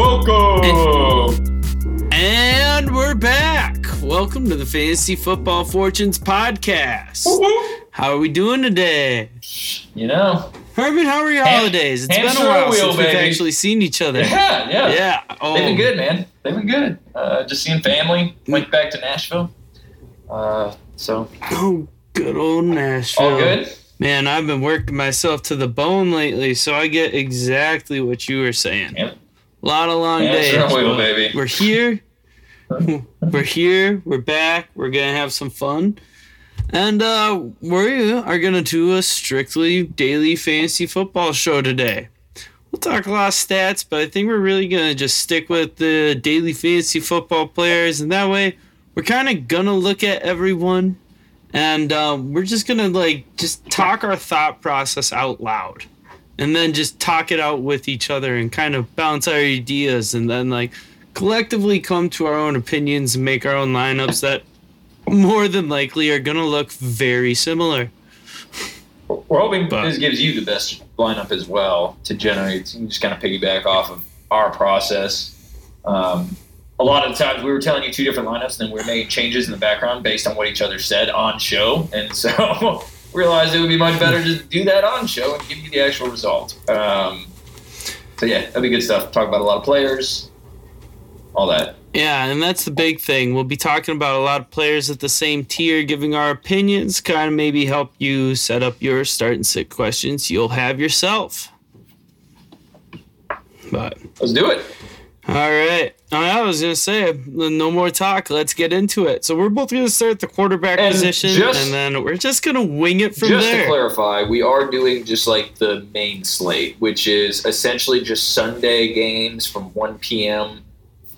[0.00, 2.10] welcome, welcome.
[2.12, 3.76] And we're back.
[4.02, 7.26] Welcome to the Fantasy Football Fortunes podcast.
[7.90, 9.30] How are we doing today?
[9.94, 12.04] You know, Herman, how are your Ham- holidays?
[12.04, 14.20] It's been a while wheel, since we've actually seen each other.
[14.20, 15.22] yeah, yeah, Yeah.
[15.40, 16.26] Oh, They've been good, man.
[16.42, 16.98] They've been good.
[17.14, 18.36] Uh, just seeing family.
[18.46, 19.50] Went back to Nashville.
[20.28, 23.26] Uh, so Oh, good old Nashville.
[23.30, 23.72] all good.
[23.98, 28.42] Man, I've been working myself to the bone lately, so I get exactly what you
[28.42, 28.94] were saying.
[28.96, 29.16] Yep.
[29.66, 30.72] A lot of long Hamster days.
[30.72, 31.36] wheel, but baby.
[31.36, 32.00] We're here.
[33.20, 34.00] we're here.
[34.04, 34.68] We're back.
[34.76, 35.98] We're gonna have some fun.
[36.70, 42.10] And uh, we are gonna do a strictly daily fantasy football show today.
[42.70, 45.74] We'll talk a lot of stats, but I think we're really gonna just stick with
[45.74, 48.58] the daily fantasy football players, and that way
[48.94, 50.96] we're kind of gonna look at everyone,
[51.52, 55.86] and um, we're just gonna like just talk our thought process out loud,
[56.38, 60.14] and then just talk it out with each other and kind of bounce our ideas,
[60.14, 60.72] and then like
[61.14, 64.42] collectively come to our own opinions and make our own lineups that
[65.08, 67.90] more than likely are gonna look very similar.
[69.08, 72.72] We're hoping But- this gives you the best lineup as well to generate.
[72.74, 75.32] You can just kind of piggyback off of our process.
[75.84, 76.36] Um,
[76.78, 78.80] a lot of the times we were telling you two different lineups, and then we
[78.80, 82.12] were making changes in the background based on what each other said on show, and
[82.14, 82.84] so
[83.16, 85.80] realized it would be much better to do that on show and give you the
[85.80, 86.56] actual result.
[86.68, 87.26] Um,
[88.18, 89.10] so yeah, that'd be good stuff.
[89.12, 90.30] Talk about a lot of players,
[91.34, 91.76] all that.
[91.92, 93.34] Yeah, and that's the big thing.
[93.34, 97.00] We'll be talking about a lot of players at the same tier, giving our opinions,
[97.00, 101.50] kind of maybe help you set up your start and sit questions you'll have yourself.
[103.72, 104.62] But Let's do it.
[105.28, 108.30] All right, I was gonna say no more talk.
[108.30, 109.24] Let's get into it.
[109.24, 112.42] So we're both gonna start at the quarterback And position, just- and then we're just
[112.44, 113.62] gonna wing it from just there.
[113.62, 118.92] to clarify, we are doing just like the main slate, which is essentially just Sunday
[118.92, 120.62] games from 1 p.m.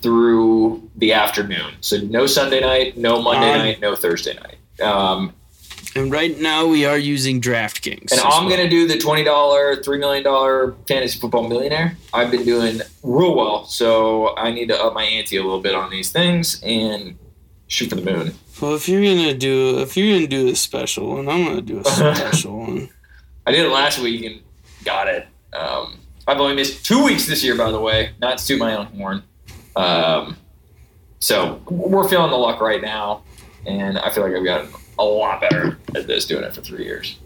[0.01, 1.75] through the afternoon.
[1.81, 4.57] So no Sunday night, no Monday Um, night, no Thursday night.
[4.87, 5.33] Um,
[5.95, 8.13] and right now we are using DraftKings.
[8.13, 8.57] and I'm well.
[8.57, 11.97] going to do the $20, $3 million fantasy football millionaire.
[12.13, 15.75] I've been doing real well, so I need to up my ante a little bit
[15.75, 17.17] on these things and
[17.67, 18.35] shoot for the moon.
[18.61, 21.79] Well, if you're gonna do if you're gonna do a special one, I'm gonna do
[21.79, 21.85] a
[22.15, 22.89] special one.
[23.47, 24.41] I did it last week and
[24.85, 25.29] got it.
[25.53, 28.11] Um, I've only missed two weeks this year, by the way.
[28.21, 29.23] Not to toot my own horn.
[29.77, 30.37] Um,
[31.21, 33.23] so we're feeling the luck right now,
[33.65, 36.85] and I feel like I've gotten a lot better at this doing it for three
[36.85, 37.19] years.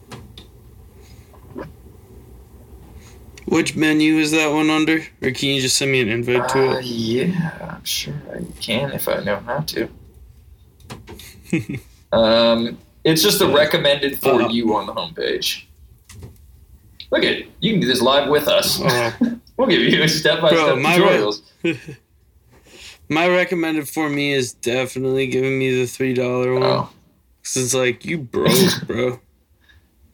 [3.47, 4.99] Which menu is that one under?
[5.21, 6.85] Or can you just send me an invite to Uh, it?
[6.85, 9.89] yeah, I'm sure I can if I know how to.
[12.13, 14.49] um, it's just the recommended for Uh-huh.
[14.49, 15.65] you on the homepage.
[17.11, 18.81] Look at you can do this live with us.
[18.83, 19.13] Oh.
[19.57, 21.43] we'll give you step by step my tutorials.
[23.09, 26.63] My recommended for me is definitely giving me the three dollar one.
[26.63, 26.89] Oh.
[27.45, 28.51] Cause it's like you broke,
[28.87, 29.21] bro.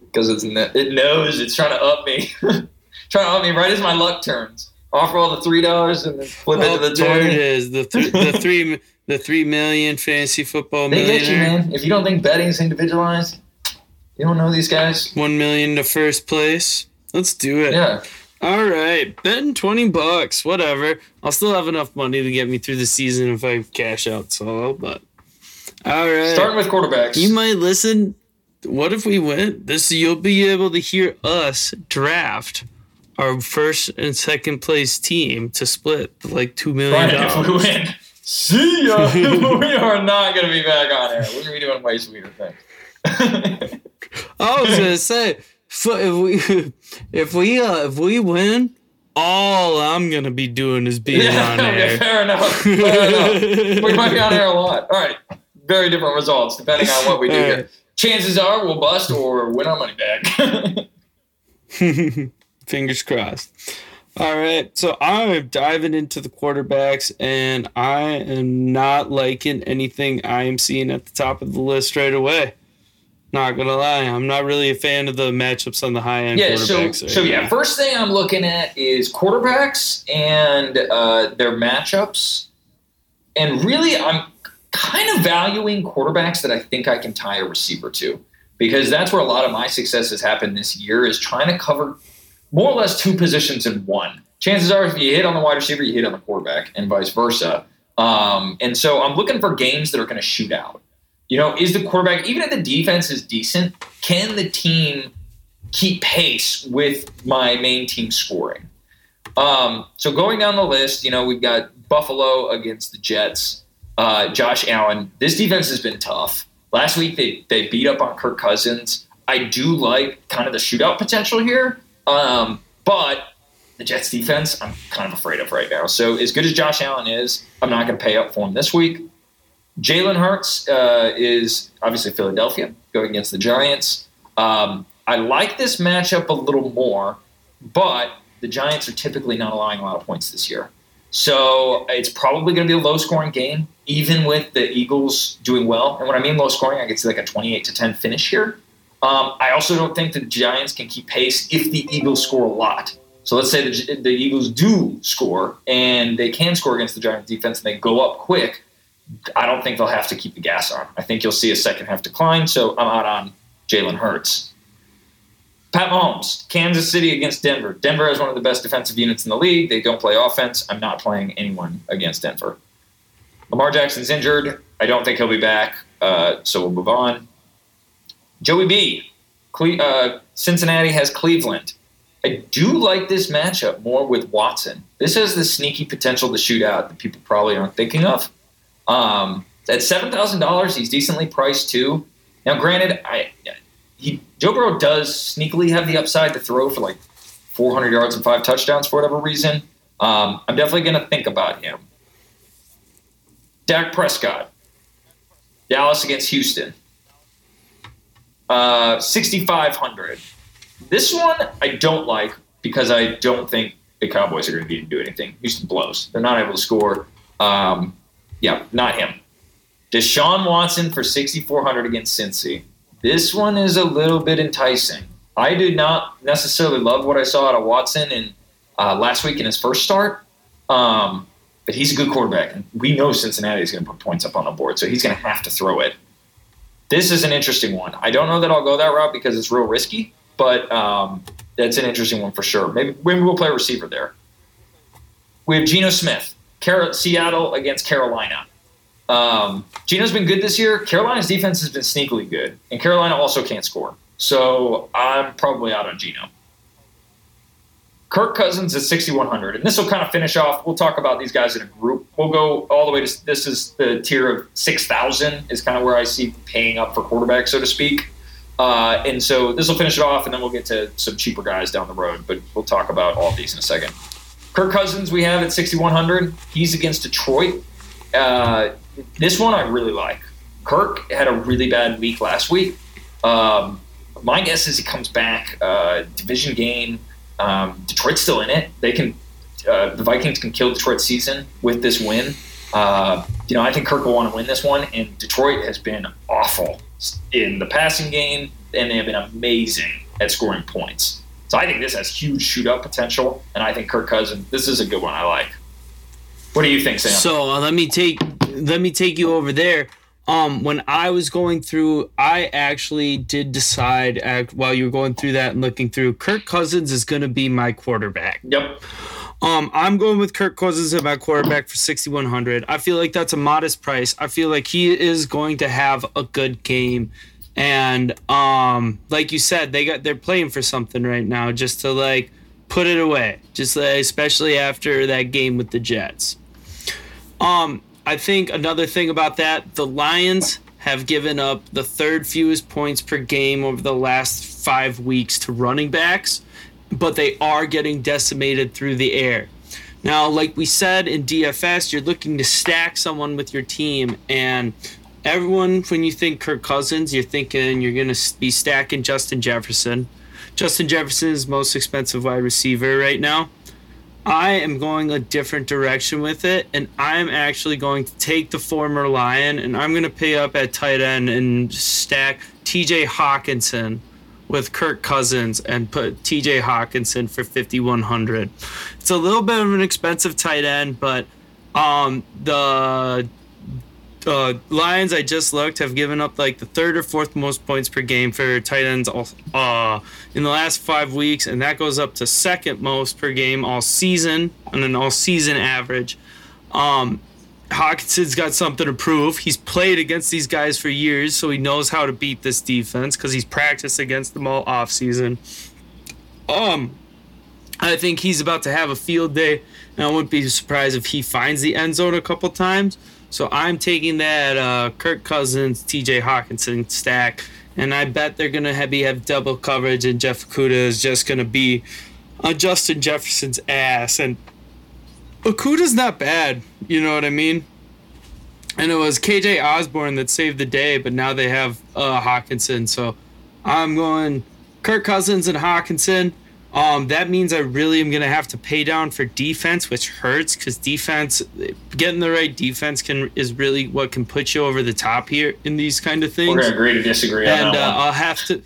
[0.01, 3.81] because it's it knows it's trying to up me, trying to up me right as
[3.81, 4.71] my luck turns.
[4.93, 7.21] Offer all the three dollars and then flip Oh, it to the oh, there it
[7.25, 7.35] twenty.
[7.35, 7.71] is.
[7.71, 11.73] The th- the three the three million fantasy football They get you, man.
[11.75, 13.39] If you don't think betting is individualized,
[14.17, 15.13] you don't know these guys.
[15.15, 16.87] One million to first place.
[17.13, 17.73] Let's do it.
[17.75, 18.03] Yeah,
[18.41, 20.99] All right, betting twenty bucks, whatever.
[21.23, 24.33] I'll still have enough money to get me through the season if I cash out
[24.33, 24.73] solo.
[24.73, 25.03] But
[25.89, 27.17] all right, starting with quarterbacks.
[27.17, 28.15] you might listen.
[28.65, 29.91] What if we win this?
[29.93, 32.65] You'll be able to hear us draft
[33.17, 37.65] our first and second place team to split like two million Brian, if we dollars.
[37.65, 37.89] win,
[38.23, 39.13] see ya.
[39.59, 41.23] we are not going to be back on air.
[41.35, 42.55] We're going to be doing way sweeter things.
[44.41, 45.39] I was gonna say,
[45.69, 46.73] if we
[47.13, 48.77] if we uh, if we win,
[49.17, 51.99] all I'm gonna be doing is being yeah, on okay, air.
[51.99, 52.53] fair enough.
[52.53, 53.85] Fair enough.
[53.85, 54.91] We might be on air a lot.
[54.91, 55.17] All right,
[55.69, 57.69] very different results depending on what we do here.
[57.97, 60.89] Chances are we'll bust or win our money back.
[62.67, 63.53] Fingers crossed.
[64.17, 70.43] All right, so I'm diving into the quarterbacks, and I am not liking anything I
[70.43, 72.55] am seeing at the top of the list right away.
[73.33, 76.41] Not gonna lie, I'm not really a fan of the matchups on the high end
[76.41, 81.53] Yeah, so right so yeah, first thing I'm looking at is quarterbacks and uh, their
[81.53, 82.47] matchups,
[83.37, 84.33] and really I'm
[84.73, 88.25] kind of valuing quarterbacks that I think I can tie a receiver to,
[88.59, 91.59] because that's where a lot of my success has happened this year is trying to
[91.59, 91.97] cover
[92.53, 94.23] more or less two positions in one.
[94.41, 96.89] Chances are, if you hit on the wide receiver, you hit on the quarterback, and
[96.89, 97.65] vice versa.
[97.97, 100.81] Um, and so I'm looking for games that are going to shoot out.
[101.29, 103.75] You know, is the quarterback even if the defense is decent?
[104.01, 105.13] Can the team
[105.73, 108.69] keep pace with my main team scoring.
[109.37, 113.65] Um, so going down the list, you know, we've got Buffalo against the Jets.
[113.99, 115.11] Uh, Josh Allen.
[115.19, 116.49] This defense has been tough.
[116.73, 119.07] Last week they they beat up on Kirk Cousins.
[119.27, 123.35] I do like kind of the shootout potential here, um, but
[123.77, 125.87] the Jets defense I'm kind of afraid of right now.
[125.87, 128.55] So as good as Josh Allen is, I'm not going to pay up for him
[128.55, 129.03] this week.
[129.81, 134.09] Jalen Hurts uh, is obviously Philadelphia going against the Giants.
[134.37, 137.17] Um, I like this matchup a little more,
[137.61, 138.11] but
[138.41, 140.71] the Giants are typically not allowing a lot of points this year.
[141.11, 145.67] So it's probably going to be a low scoring game, even with the Eagles doing
[145.67, 145.97] well.
[145.99, 148.31] And when I mean low scoring, I get to like a 28 to 10 finish
[148.31, 148.61] here.
[149.03, 152.49] Um, I also don't think the Giants can keep pace if the Eagles score a
[152.49, 152.97] lot.
[153.25, 157.29] So let's say the, the Eagles do score and they can score against the Giants
[157.29, 158.63] defense and they go up quick.
[159.37, 160.87] I don't think they'll have to keep the gas on.
[160.97, 162.47] I think you'll see a second half decline.
[162.47, 163.33] So I'm out on
[163.69, 164.53] Jalen Hurts.
[165.73, 167.75] Pat Mahomes, Kansas City against Denver.
[167.75, 169.69] Denver has one of the best defensive units in the league.
[169.69, 170.67] They don't play offense.
[170.69, 172.57] I'm not playing anyone against Denver.
[173.51, 174.63] Lamar Jackson's injured.
[174.81, 175.77] I don't think he'll be back.
[176.01, 177.27] Uh, so we'll move on.
[178.43, 179.11] Joey B.
[179.53, 181.75] Cle- uh, Cincinnati has Cleveland.
[182.25, 184.85] I do like this matchup more with Watson.
[184.99, 188.31] This has the sneaky potential to shoot out that people probably aren't thinking of.
[188.87, 192.07] Um, at seven thousand dollars, he's decently priced too.
[192.45, 193.33] Now, granted, I
[193.97, 196.97] he Joe Burrow does sneakily have the upside to throw for like
[197.59, 199.63] 400 yards and five touchdowns for whatever reason.
[200.01, 201.79] Um, I'm definitely going to think about him.
[203.69, 204.51] Dak Prescott,
[205.69, 206.73] Dallas against Houston.
[208.49, 210.19] Uh, 6,500.
[210.89, 214.79] This one I don't like because I don't think the Cowboys are going to be
[214.79, 215.37] able to do anything.
[215.43, 216.09] Houston blows.
[216.13, 217.07] They're not able to score.
[217.41, 217.95] Um,
[218.41, 219.21] yeah, not him.
[219.93, 222.63] Deshaun Watson for 6,400 against Cincy.
[223.03, 225.05] This one is a little bit enticing.
[225.37, 228.35] I did not necessarily love what I saw out of Watson in
[228.79, 230.25] uh, last week in his first start,
[230.71, 231.27] um,
[231.69, 234.47] but he's a good quarterback, we know Cincinnati is going to put points up on
[234.47, 235.93] the board, so he's going to have to throw it.
[236.89, 237.95] This is an interesting one.
[237.97, 241.23] I don't know that I'll go that route because it's real risky, but um,
[241.59, 242.73] that's an interesting one for sure.
[242.73, 244.15] Maybe, maybe we'll play a receiver there.
[245.45, 248.47] We have Geno Smith, Car- Seattle against Carolina.
[249.11, 250.79] Um, Geno's been good this year.
[250.79, 253.95] Carolina's defense has been sneakily good, and Carolina also can't score.
[254.17, 256.31] So I'm probably out on Geno.
[258.09, 260.65] Kirk Cousins is 6,100, and this will kind of finish off.
[260.65, 262.07] We'll talk about these guys in a group.
[262.17, 265.85] We'll go all the way to this is the tier of 6,000 is kind of
[265.85, 268.09] where I see paying up for quarterback, so to speak.
[268.59, 271.43] Uh, and so this will finish it off, and then we'll get to some cheaper
[271.43, 272.25] guys down the road.
[272.27, 273.93] But we'll talk about all these in a second.
[274.55, 276.35] Kirk Cousins, we have at 6,100.
[276.53, 277.63] He's against Detroit.
[278.15, 278.71] Uh,
[279.19, 280.21] this one I really like.
[280.65, 282.77] Kirk had a really bad week last week.
[283.23, 283.81] Um,
[284.23, 285.59] my guess is he comes back.
[285.61, 286.99] Uh, division game.
[287.39, 288.71] Um, Detroit's still in it.
[288.81, 289.15] They can.
[289.69, 292.35] Uh, the Vikings can kill Detroit's season with this win.
[292.73, 295.79] Uh, you know, I think Kirk will want to win this one, and Detroit has
[295.79, 296.81] been awful
[297.33, 301.23] in the passing game, and they have been amazing at scoring points.
[301.49, 304.49] So I think this has huge shootout potential, and I think Kirk Cousins.
[304.51, 305.15] This is a good one.
[305.15, 305.49] I like.
[306.53, 307.13] What do you think, Sam?
[307.13, 308.19] So uh, let me take
[308.49, 309.89] let me take you over there.
[310.29, 315.15] Um, when I was going through, I actually did decide act, while you were going
[315.15, 318.41] through that and looking through, Kirk Cousins is going to be my quarterback.
[318.45, 318.83] Yep.
[319.41, 322.67] Um, I'm going with Kirk Cousins as my quarterback for 6,100.
[322.69, 324.15] I feel like that's a modest price.
[324.19, 327.11] I feel like he is going to have a good game,
[327.57, 331.93] and um, like you said, they got they're playing for something right now, just to
[331.93, 332.33] like
[332.69, 336.37] put it away, just like, especially after that game with the Jets.
[337.41, 342.71] Um, I think another thing about that, the Lions have given up the third fewest
[342.71, 346.41] points per game over the last five weeks to running backs,
[346.91, 349.51] but they are getting decimated through the air.
[350.03, 354.73] Now, like we said in DFS, you're looking to stack someone with your team, and
[355.23, 360.09] everyone, when you think Kirk Cousins, you're thinking you're going to be stacking Justin Jefferson.
[360.57, 363.51] Justin Jefferson is most expensive wide receiver right now.
[364.29, 368.59] I am going a different direction with it, and I'm actually going to take the
[368.59, 373.07] former Lion, and I'm going to pay up at tight end and stack T.J.
[373.07, 374.01] Hockenson
[374.47, 376.61] with Kirk Cousins and put T.J.
[376.61, 378.51] Hockenson for 5100.
[379.01, 381.25] It's a little bit of an expensive tight end, but
[381.75, 383.27] um, the
[384.29, 387.89] uh, Lions I just looked have given up like the third or fourth most points
[387.89, 390.01] per game for tight ends uh,
[390.35, 393.81] in the last five weeks, and that goes up to second most per game all
[393.81, 396.19] season on an all season average.
[396.73, 397.21] Um,
[397.71, 399.39] Hockenson's got something to prove.
[399.39, 403.17] He's played against these guys for years, so he knows how to beat this defense
[403.17, 405.39] because he's practiced against them all off season.
[406.49, 406.95] Um,
[407.81, 409.63] I think he's about to have a field day,
[409.97, 412.97] and I wouldn't be surprised if he finds the end zone a couple times.
[413.31, 416.21] So I'm taking that uh, Kirk Cousins, T.J.
[416.21, 417.45] Hockenson stack,
[417.77, 421.45] and I bet they're gonna have, have double coverage, and Jeff Okudah is just gonna
[421.45, 421.83] be
[422.41, 424.37] on Justin Jefferson's ass, and
[425.43, 426.63] Okudah's not bad.
[426.87, 427.65] You know what I mean?
[428.77, 432.89] And it was KJ Osborn that saved the day, but now they have uh, Hockenson.
[432.89, 433.17] So
[433.65, 434.45] I'm going
[434.83, 436.33] Kirk Cousins and Hockenson.
[436.73, 440.11] Um, that means I really am going to have to pay down for defense, which
[440.11, 441.43] hurts because defense,
[441.97, 445.55] getting the right defense can is really what can put you over the top here
[445.65, 446.57] in these kind of things.
[446.57, 448.63] We're going to agree to disagree and uh, I'll have to.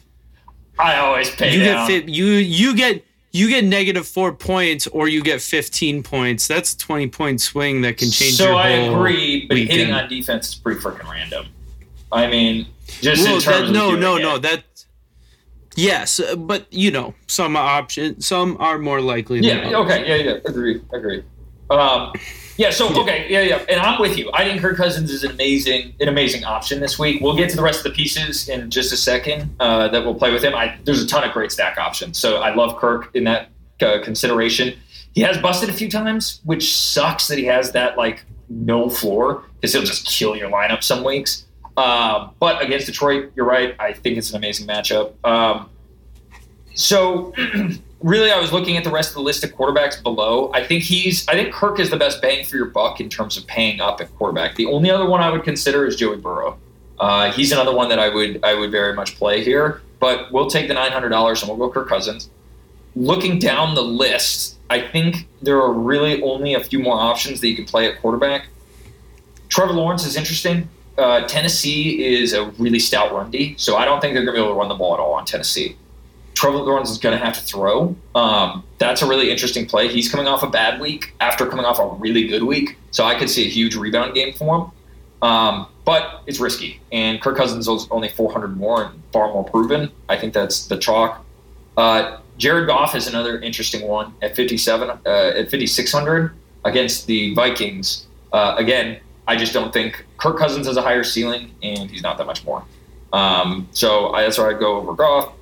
[0.79, 1.87] I always pay you down.
[1.87, 6.49] get you you get you get negative four points or you get 15 points.
[6.49, 9.79] That's a 20 point swing that can change so I agree, but weekend.
[9.79, 11.47] hitting on defense is pretty freaking random.
[12.11, 12.67] I mean,
[13.01, 14.39] just Well, in terms that, of no, no, no.
[14.39, 14.65] That
[15.77, 19.41] yes, uh, but you know, some option, some are more likely.
[19.41, 19.79] than Yeah.
[19.79, 20.07] Okay.
[20.09, 20.33] Yeah.
[20.33, 20.39] Yeah.
[20.45, 20.83] Agree.
[20.93, 21.25] Agree.
[21.71, 22.13] Um,
[22.57, 22.71] yeah.
[22.71, 23.27] So okay.
[23.29, 23.43] Yeah.
[23.43, 23.65] Yeah.
[23.69, 24.31] And I'm with you.
[24.35, 27.21] I think Kirk Cousins is an amazing, an amazing option this week.
[27.21, 30.15] We'll get to the rest of the pieces in just a second uh, that we'll
[30.15, 30.55] play with him.
[30.55, 32.19] I, there's a ton of great stack options.
[32.19, 33.49] So I love Kirk in that
[33.81, 34.79] uh, consideration.
[35.15, 39.45] He has busted a few times, which sucks that he has that like no floor
[39.55, 41.47] because he'll just kill your lineup some weeks.
[41.77, 43.75] Uh, but against Detroit, you're right.
[43.79, 45.13] I think it's an amazing matchup.
[45.25, 45.71] Um,
[46.75, 47.33] so
[48.03, 50.51] really, I was looking at the rest of the list of quarterbacks below.
[50.53, 53.37] I think he's, I think Kirk is the best bang for your buck in terms
[53.37, 54.57] of paying up at quarterback.
[54.57, 56.59] The only other one I would consider is Joey Burrow.
[56.99, 59.83] Uh, he's another one that I would, I would very much play here.
[60.03, 62.29] But we'll take the nine hundred dollars and we'll go Kirk Cousins.
[62.97, 67.47] Looking down the list, I think there are really only a few more options that
[67.47, 68.49] you can play at quarterback.
[69.49, 70.69] Trevor Lawrence is interesting.
[70.99, 74.41] Uh, Tennessee is a really stout run D, so I don't think they're going to
[74.41, 75.77] be able to run the ball at all on Tennessee.
[76.35, 77.95] Trevor Lawrence is going to have to throw.
[78.15, 79.89] Um, that's a really interesting play.
[79.89, 83.19] He's coming off a bad week after coming off a really good week, so I
[83.19, 85.29] could see a huge rebound game for him.
[85.29, 89.91] Um, but it's risky, and Kirk Cousins is only 400 more and far more proven.
[90.09, 91.25] I think that's the chalk.
[91.77, 96.33] Uh, Jared Goff is another interesting one at 57, uh, at 5600
[96.65, 98.07] against the Vikings.
[98.33, 102.17] Uh, again, I just don't think Kirk Cousins has a higher ceiling, and he's not
[102.19, 102.63] that much more.
[103.13, 105.33] Um, so I, that's where I'd go over Goff.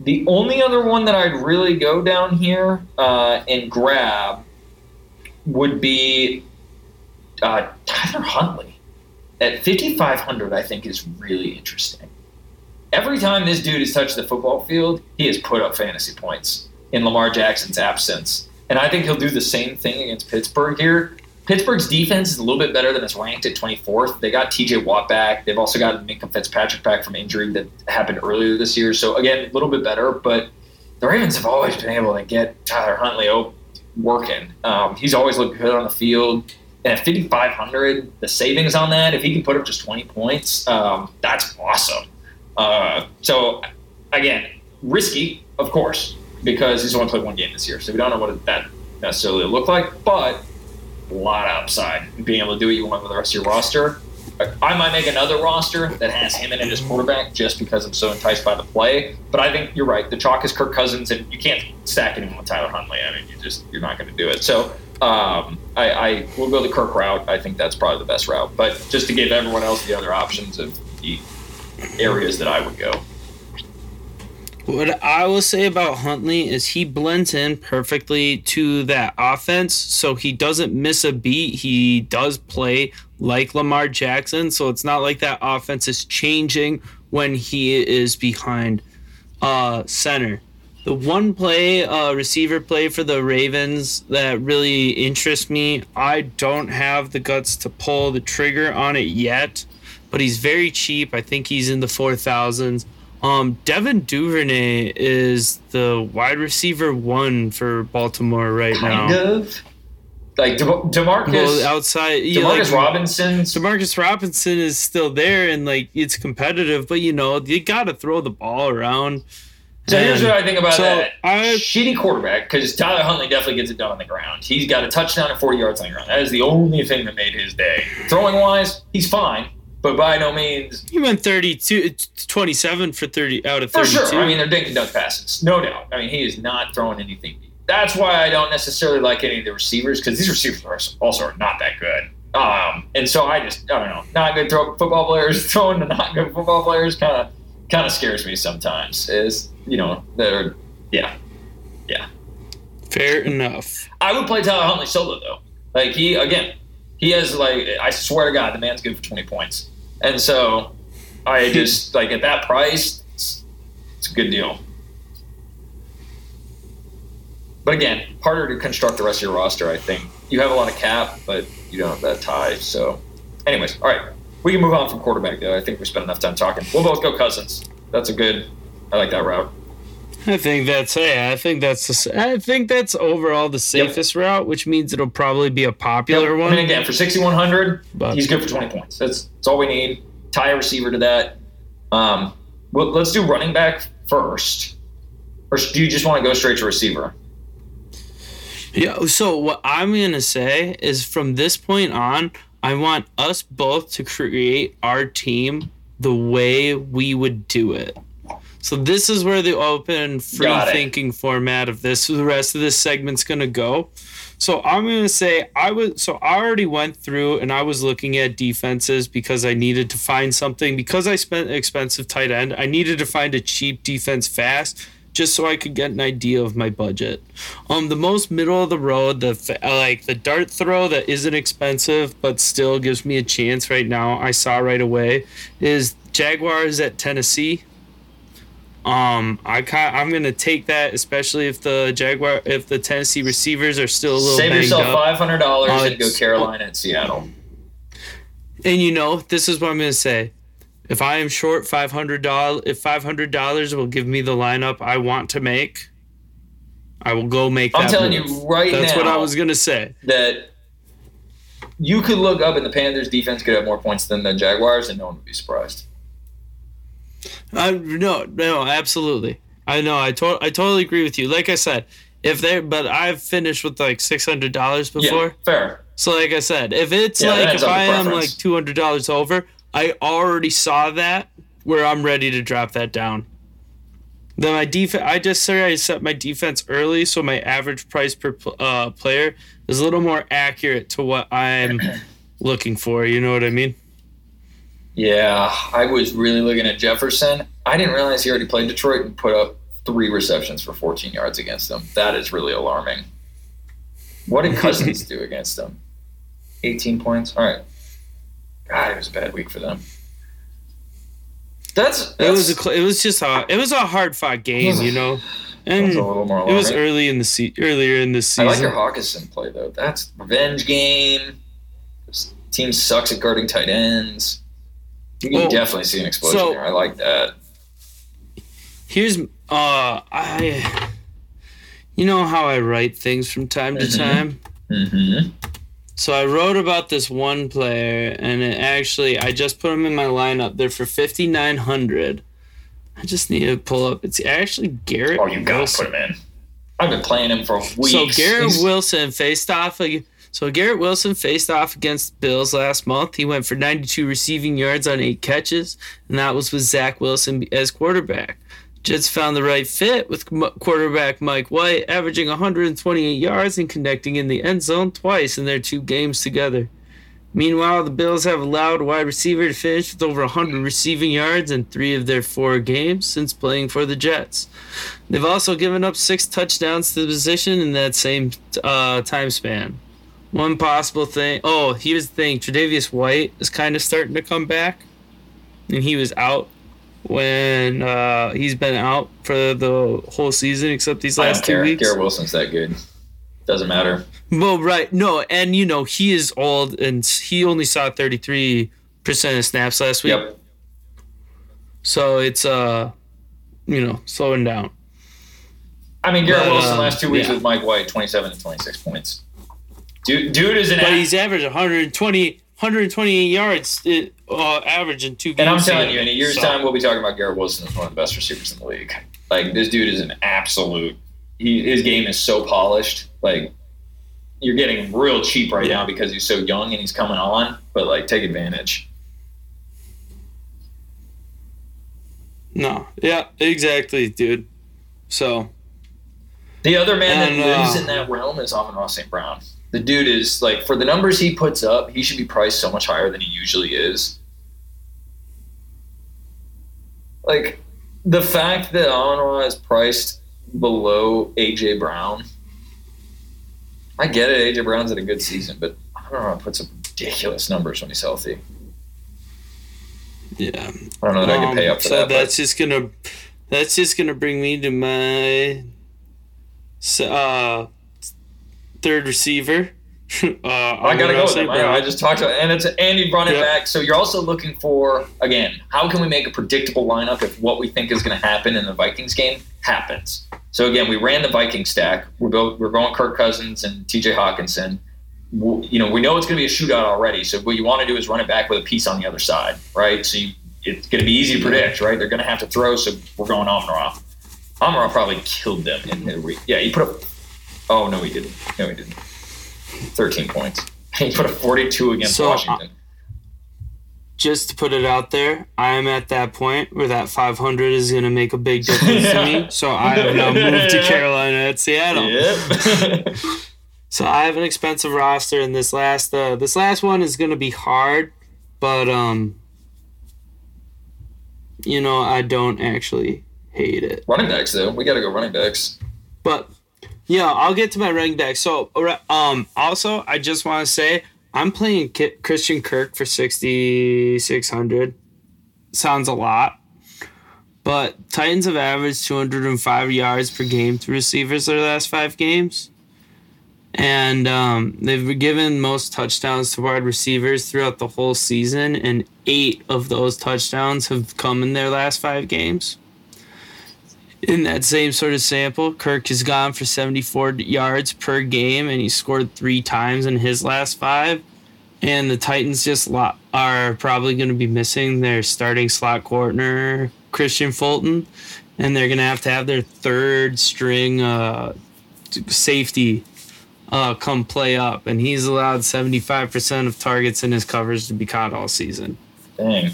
[0.00, 4.44] The only other one that I'd really go down here uh, and grab
[5.46, 6.42] would be
[7.40, 8.74] uh, Tyler Huntley
[9.40, 10.52] at 5,500.
[10.52, 12.08] I think is really interesting.
[12.92, 16.68] Every time this dude has touched the football field, he has put up fantasy points
[16.90, 21.16] in Lamar Jackson's absence, and I think he'll do the same thing against Pittsburgh here.
[21.48, 24.20] Pittsburgh's defense is a little bit better than it's ranked at 24th.
[24.20, 25.46] They got TJ Watt back.
[25.46, 28.92] They've also got Minkah Fitzpatrick back from injury that happened earlier this year.
[28.92, 30.50] So, again, a little bit better, but
[31.00, 33.30] the Ravens have always been able to get Tyler Huntley
[33.96, 34.52] working.
[34.62, 36.52] Um, he's always looked good on the field.
[36.84, 40.68] And at 5,500, the savings on that, if he can put up just 20 points,
[40.68, 42.08] um, that's awesome.
[42.58, 43.62] Uh, so,
[44.12, 44.50] again,
[44.82, 46.14] risky, of course,
[46.44, 47.80] because he's only played one game this year.
[47.80, 48.68] So we don't know what that
[49.00, 50.44] necessarily look like, but
[51.10, 53.42] a lot of upside being able to do what you want with the rest of
[53.42, 54.00] your roster.
[54.62, 57.92] I might make another roster that has him in it as quarterback just because I'm
[57.92, 59.16] so enticed by the play.
[59.32, 60.08] But I think you're right.
[60.08, 62.98] The chalk is Kirk Cousins, and you can't stack anyone with Tyler Huntley.
[63.00, 64.44] I mean, you just you're not going to do it.
[64.44, 64.66] So
[65.02, 67.28] um, I, I will go the Kirk route.
[67.28, 68.56] I think that's probably the best route.
[68.56, 71.18] But just to give everyone else the other options of the
[71.98, 72.92] areas that I would go.
[74.68, 80.14] What I will say about Huntley is he blends in perfectly to that offense, so
[80.14, 81.54] he doesn't miss a beat.
[81.54, 87.34] He does play like Lamar Jackson, so it's not like that offense is changing when
[87.34, 88.82] he is behind
[89.40, 90.42] uh, center.
[90.84, 96.68] The one play, uh, receiver play for the Ravens that really interests me, I don't
[96.68, 99.64] have the guts to pull the trigger on it yet,
[100.10, 101.14] but he's very cheap.
[101.14, 102.84] I think he's in the 4,000s.
[103.22, 109.32] Um, Devin Duvernay is the wide receiver one for Baltimore right Kind now.
[109.32, 109.60] of.
[110.36, 115.64] Like De- Demarcus, Well, outside, know, Demarcus like, Robinson's Demarcus Robinson is still there, and
[115.66, 119.24] like it's competitive, but you know you got to throw the ball around.
[119.88, 121.12] So here's what I think about so that.
[121.24, 124.44] I- Shitty quarterback, because Tyler Huntley definitely gets it done on the ground.
[124.44, 126.08] He's got a touchdown and 40 yards on the ground.
[126.08, 127.82] That is the only thing that made his day.
[128.08, 129.48] Throwing wise, he's fine,
[129.82, 130.84] but by no means.
[130.90, 131.90] He went 32,
[132.26, 133.98] 27 for 30 out of 32.
[133.98, 134.20] For sure.
[134.20, 135.42] I mean, they're dink and dunk passes.
[135.42, 135.86] No doubt.
[135.92, 137.38] I mean, he is not throwing anything.
[137.40, 137.52] deep.
[137.66, 141.24] That's why I don't necessarily like any of the receivers, because these receivers are also
[141.26, 142.10] are not that good.
[142.34, 145.86] Um, and so I just, I don't know, not good throw football players throwing to
[145.86, 147.32] not good football players kind of
[147.70, 149.08] kind of scares me sometimes.
[149.08, 150.54] Is, you know, they're,
[150.92, 151.16] yeah,
[151.88, 152.06] yeah.
[152.90, 153.88] Fair enough.
[154.00, 155.38] I would play Tyler Huntley solo though.
[155.74, 156.54] Like he again,
[156.98, 159.70] he has like I swear to God, the man's good for twenty points,
[160.02, 160.76] and so
[161.26, 163.44] I just like at that price, it's,
[163.98, 164.58] it's a good deal.
[167.64, 169.70] But again, harder to construct the rest of your roster.
[169.70, 172.54] I think you have a lot of cap, but you don't have that tie.
[172.56, 173.00] So,
[173.46, 174.12] anyways, all right,
[174.42, 175.40] we can move on from quarterback.
[175.40, 176.64] Though I think we spent enough time talking.
[176.72, 177.64] We'll both go Cousins.
[177.90, 178.46] That's a good.
[178.92, 179.52] I like that route.
[180.28, 181.30] I think that's yeah.
[181.32, 184.22] I think that's the, I think that's overall the safest yep.
[184.22, 186.38] route, which means it'll probably be a popular yep.
[186.38, 186.50] one.
[186.54, 188.98] Mean, again, for sixty one hundred, he's good for twenty points.
[188.98, 190.04] That's that's all we need.
[190.30, 191.38] Tie a receiver to that.
[191.92, 192.34] Um,
[192.72, 194.76] well, let's do running back first,
[195.50, 197.14] or do you just want to go straight to receiver?
[198.74, 199.06] Yeah.
[199.06, 202.32] So what I'm gonna say is, from this point on,
[202.62, 207.96] I want us both to create our team the way we would do it.
[208.60, 212.76] So this is where the open free thinking format of this the rest of this
[212.76, 213.90] segment's going to go.
[214.38, 217.82] So I'm going to say I was so I already went through and I was
[217.82, 222.54] looking at defenses because I needed to find something because I spent expensive tight end.
[222.56, 226.40] I needed to find a cheap defense fast just so I could get an idea
[226.40, 227.20] of my budget.
[227.68, 232.20] Um, the most middle of the road, the like the dart throw that isn't expensive
[232.20, 234.18] but still gives me a chance right now.
[234.20, 235.26] I saw right away
[235.58, 237.64] is Jaguars at Tennessee.
[238.88, 243.86] Um, I I'm gonna take that, especially if the Jaguar, if the Tennessee receivers are
[243.86, 244.38] still a little.
[244.38, 247.28] Save yourself five hundred dollars uh, and go Carolina and Seattle.
[248.64, 250.32] And you know, this is what I'm gonna say.
[250.88, 254.34] If I am short five hundred dollars, if five hundred dollars will give me the
[254.34, 255.90] lineup I want to make,
[257.02, 257.72] I will go make.
[257.74, 258.30] I'm telling move.
[258.30, 258.80] you right That's now.
[258.80, 259.94] That's what I was gonna say.
[260.04, 260.48] That
[261.78, 264.88] you could look up and the Panthers defense could have more points than the Jaguars,
[264.88, 265.84] and no one would be surprised.
[267.52, 269.40] I no no absolutely.
[269.66, 271.28] I know I to- I totally agree with you.
[271.28, 271.84] Like I said,
[272.22, 275.26] if they but I've finished with like six hundred dollars before.
[275.26, 275.84] Yeah, fair.
[275.96, 279.08] So like I said, if it's yeah, like if I am like two hundred dollars
[279.08, 281.28] over, I already saw that
[281.64, 283.26] where I'm ready to drop that down.
[284.36, 288.14] Then my defense, I just say I set my defense early, so my average price
[288.14, 289.34] per uh, player
[289.66, 291.80] is a little more accurate to what I'm
[292.40, 293.04] looking for.
[293.04, 293.74] You know what I mean?
[294.98, 297.46] Yeah, I was really looking at Jefferson.
[297.64, 299.54] I didn't realize he already played Detroit and put up
[299.86, 301.84] three receptions for 14 yards against them.
[301.94, 303.04] That is really alarming.
[304.26, 305.78] What did Cousins do against them?
[306.64, 307.36] 18 points.
[307.36, 307.62] All right.
[308.68, 309.78] God, it was a bad week for them.
[311.76, 314.82] That's, that's it was a, it was just a it was a hard fought game,
[314.82, 315.20] you know.
[315.64, 318.48] And it was early in the se- earlier in the season.
[318.48, 319.70] I like your Hockenson play though.
[319.70, 321.38] That's revenge game.
[322.08, 324.40] This team sucks at guarding tight ends.
[325.20, 326.64] You can definitely see an explosion so, there.
[326.64, 327.34] I like that.
[328.86, 330.90] Here's uh I
[331.96, 334.02] you know how I write things from time to mm-hmm.
[334.02, 334.40] time?
[334.70, 335.30] Mm-hmm.
[335.96, 339.94] So I wrote about this one player and it actually I just put him in
[339.94, 340.56] my lineup.
[340.56, 342.22] They're for fifty nine hundred.
[342.96, 344.04] I just need to pull up.
[344.04, 345.20] It's actually Garrett.
[345.20, 345.86] Oh, you gotta Wilson.
[345.86, 346.16] put him in.
[346.80, 347.92] I've been playing him for weeks.
[347.92, 348.62] So Garrett He's...
[348.62, 349.80] Wilson faced off.
[349.80, 353.16] Like, so Garrett Wilson faced off against Bills last month.
[353.16, 355.76] He went for 92 receiving yards on eight catches,
[356.08, 358.38] and that was with Zach Wilson as quarterback.
[358.82, 360.26] Jets found the right fit with
[360.60, 365.58] quarterback Mike White, averaging 128 yards and connecting in the end zone twice in their
[365.58, 366.68] two games together.
[367.34, 371.66] Meanwhile, the Bills have allowed wide receiver to finish with over 100 receiving yards in
[371.66, 374.48] three of their four games since playing for the Jets.
[375.10, 378.30] They've also given up six touchdowns to the position in that same
[378.64, 379.78] uh, time span.
[380.30, 381.40] One possible thing.
[381.44, 384.80] Oh, here's the thing: Tre'Davious White is kind of starting to come back,
[385.68, 386.48] and he was out
[387.04, 391.62] when uh, he's been out for the whole season except these last two care.
[391.62, 391.82] weeks.
[391.82, 392.74] Garrett Wilson's that good.
[393.46, 394.04] Doesn't matter.
[394.30, 394.92] Well, right.
[394.92, 398.68] No, and you know, he is old and he only saw 33%
[399.38, 400.12] of snaps last week.
[400.12, 400.38] Yep.
[401.82, 402.90] So it's uh
[403.66, 404.70] you know, slowing down.
[406.04, 407.34] I mean, Garrett but, Wilson uh, last two weeks yeah.
[407.34, 409.22] with Mike White, 27 to 26 points.
[410.08, 410.78] Dude, dude is an.
[410.78, 415.40] But he's averaged 120, 128 yards uh, average in two games.
[415.40, 416.40] And I'm telling you, in a year's so.
[416.40, 418.64] time, we'll be talking about Garrett Wilson as one of the best receivers in the
[418.64, 418.94] league.
[419.30, 420.96] Like this dude is an absolute.
[421.38, 423.10] He, his game is so polished.
[423.20, 423.52] Like
[424.40, 425.74] you're getting real cheap right yeah.
[425.74, 427.58] now because he's so young and he's coming on.
[427.74, 428.88] But like, take advantage.
[432.54, 434.48] No, yeah, exactly, dude.
[435.08, 435.50] So
[436.62, 439.10] the other man and, that lives uh, in that realm is Amon-Ra St.
[439.10, 442.60] Brown the dude is like for the numbers he puts up, he should be priced
[442.60, 444.18] so much higher than he usually is.
[447.24, 447.58] Like
[448.04, 450.20] the fact that Amon is priced
[450.58, 452.24] below AJ Brown
[454.00, 454.54] I get it.
[454.56, 456.36] AJ Brown's had a good season, but I don't know.
[456.36, 458.38] Puts up ridiculous numbers when he's healthy.
[460.36, 460.70] Yeah.
[461.02, 462.08] I don't know that I can pay Um, up for so that.
[462.08, 462.90] but- that's just gonna
[463.50, 465.64] that's just gonna bring me to my
[467.04, 467.66] uh
[468.82, 469.70] third receiver.
[470.22, 471.50] uh, I gotta go with him.
[471.50, 473.44] I, I just talked about, and it's Andy running Yep.
[473.44, 473.66] back.
[473.66, 477.58] So you're also looking for again, how can we make a predictable lineup if what
[477.58, 480.26] we think is going to happen in the Vikings game happens?
[480.50, 482.06] So again, we ran the Viking stack.
[482.18, 484.12] We're go, we're going Kirk Cousins and T.J.
[484.14, 484.78] Hockenson.
[485.38, 487.22] W- You know, we know it's going to be a shootout already.
[487.22, 489.06] So what you want to do is run it back with a piece on the
[489.06, 490.06] other side, right?
[490.06, 490.32] So you,
[490.64, 491.98] it's going to be easy to predict, right?
[491.98, 493.98] They're going to have to throw, so we're going Amon-Ra.
[494.62, 496.58] Amon-Ra probably killed them in the re- yeah.
[496.60, 496.96] He put up.
[497.70, 498.32] Oh no, he didn't.
[498.58, 498.94] No, he didn't.
[498.94, 500.64] 13 points.
[500.96, 502.70] He put a 42 against So, uh, Washington.
[504.16, 507.92] just to put it out there, I am at that point where that 500 is
[507.92, 509.46] gonna make a big difference to me.
[509.50, 512.08] So I have now moved to Carolina at Seattle.
[512.10, 513.16] Yep.
[513.90, 517.36] So I have an expensive roster, and this last uh, this last one is gonna
[517.36, 518.12] be hard,
[518.60, 519.36] but um,
[521.64, 524.04] you know I don't actually hate it.
[524.06, 524.70] running backs, though.
[524.70, 525.78] We got to go running backs.
[526.22, 526.50] But
[527.08, 528.36] yeah, I'll get to my running back.
[528.36, 528.70] So
[529.10, 531.02] um, also I just want to say
[531.34, 534.94] I'm playing Ki- Christian Kirk for 6600.
[535.72, 536.60] Sounds a lot.
[537.64, 542.70] But Titans have averaged 205 yards per game to receivers their last five games.
[543.74, 549.62] And um, they've given most touchdowns to wide receivers throughout the whole season, and eight
[549.68, 552.78] of those touchdowns have come in their last five games.
[554.22, 558.80] In that same sort of sample, Kirk has gone for 74 yards per game, and
[558.80, 561.22] he scored three times in his last five.
[561.82, 566.90] And the Titans just lo- are probably going to be missing their starting slot corner,
[567.12, 568.08] Kristian Fulton,
[568.58, 571.52] and they're going to have to have their third string uh,
[572.26, 573.04] safety
[573.70, 574.88] uh, come play up.
[574.88, 578.98] And he's allowed 75% of targets in his coverage to be caught all season.
[579.36, 579.70] Dang.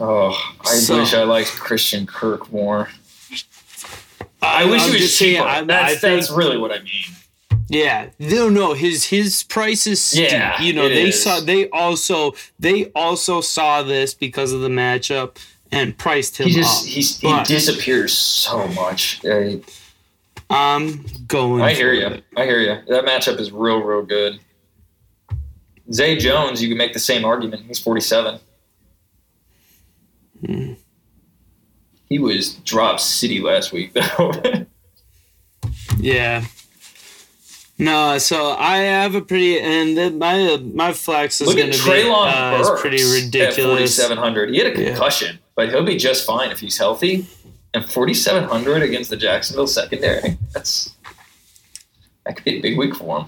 [0.00, 2.88] Oh, I So- wish I liked Christian Kirk more.
[4.40, 5.46] I wish I'm he was just saying, cheaper.
[5.48, 7.04] I'm- that's, I think- that's really what I mean.
[7.70, 10.30] Yeah, no, no, his his price is steep.
[10.30, 11.22] Yeah, you know, it they is.
[11.22, 15.36] saw they also they also saw this because of the matchup
[15.70, 16.88] and priced him He just up.
[16.88, 19.20] he's, he disappears so much.
[19.26, 19.60] I,
[20.48, 21.60] I'm going.
[21.60, 22.06] I hear you.
[22.06, 22.24] it.
[22.38, 22.78] I hear you.
[22.88, 24.40] That matchup is real, real good.
[25.92, 27.64] Zay Jones, you can make the same argument.
[27.66, 28.40] He's 47.
[30.44, 30.74] Hmm.
[32.08, 34.32] He was drop city last week, though.
[36.00, 36.44] Yeah.
[37.76, 42.08] No, so I have a pretty and my my flex is going at to be
[42.08, 43.96] uh, is pretty ridiculous.
[43.96, 44.50] 4,700.
[44.50, 44.88] He had a Yeah.
[44.90, 47.26] concussion, but he'll be just fine if he's healthy.
[47.74, 50.38] And 4,700 against the Jacksonville secondary.
[50.52, 50.94] That's
[52.24, 53.26] that could be a big week for him.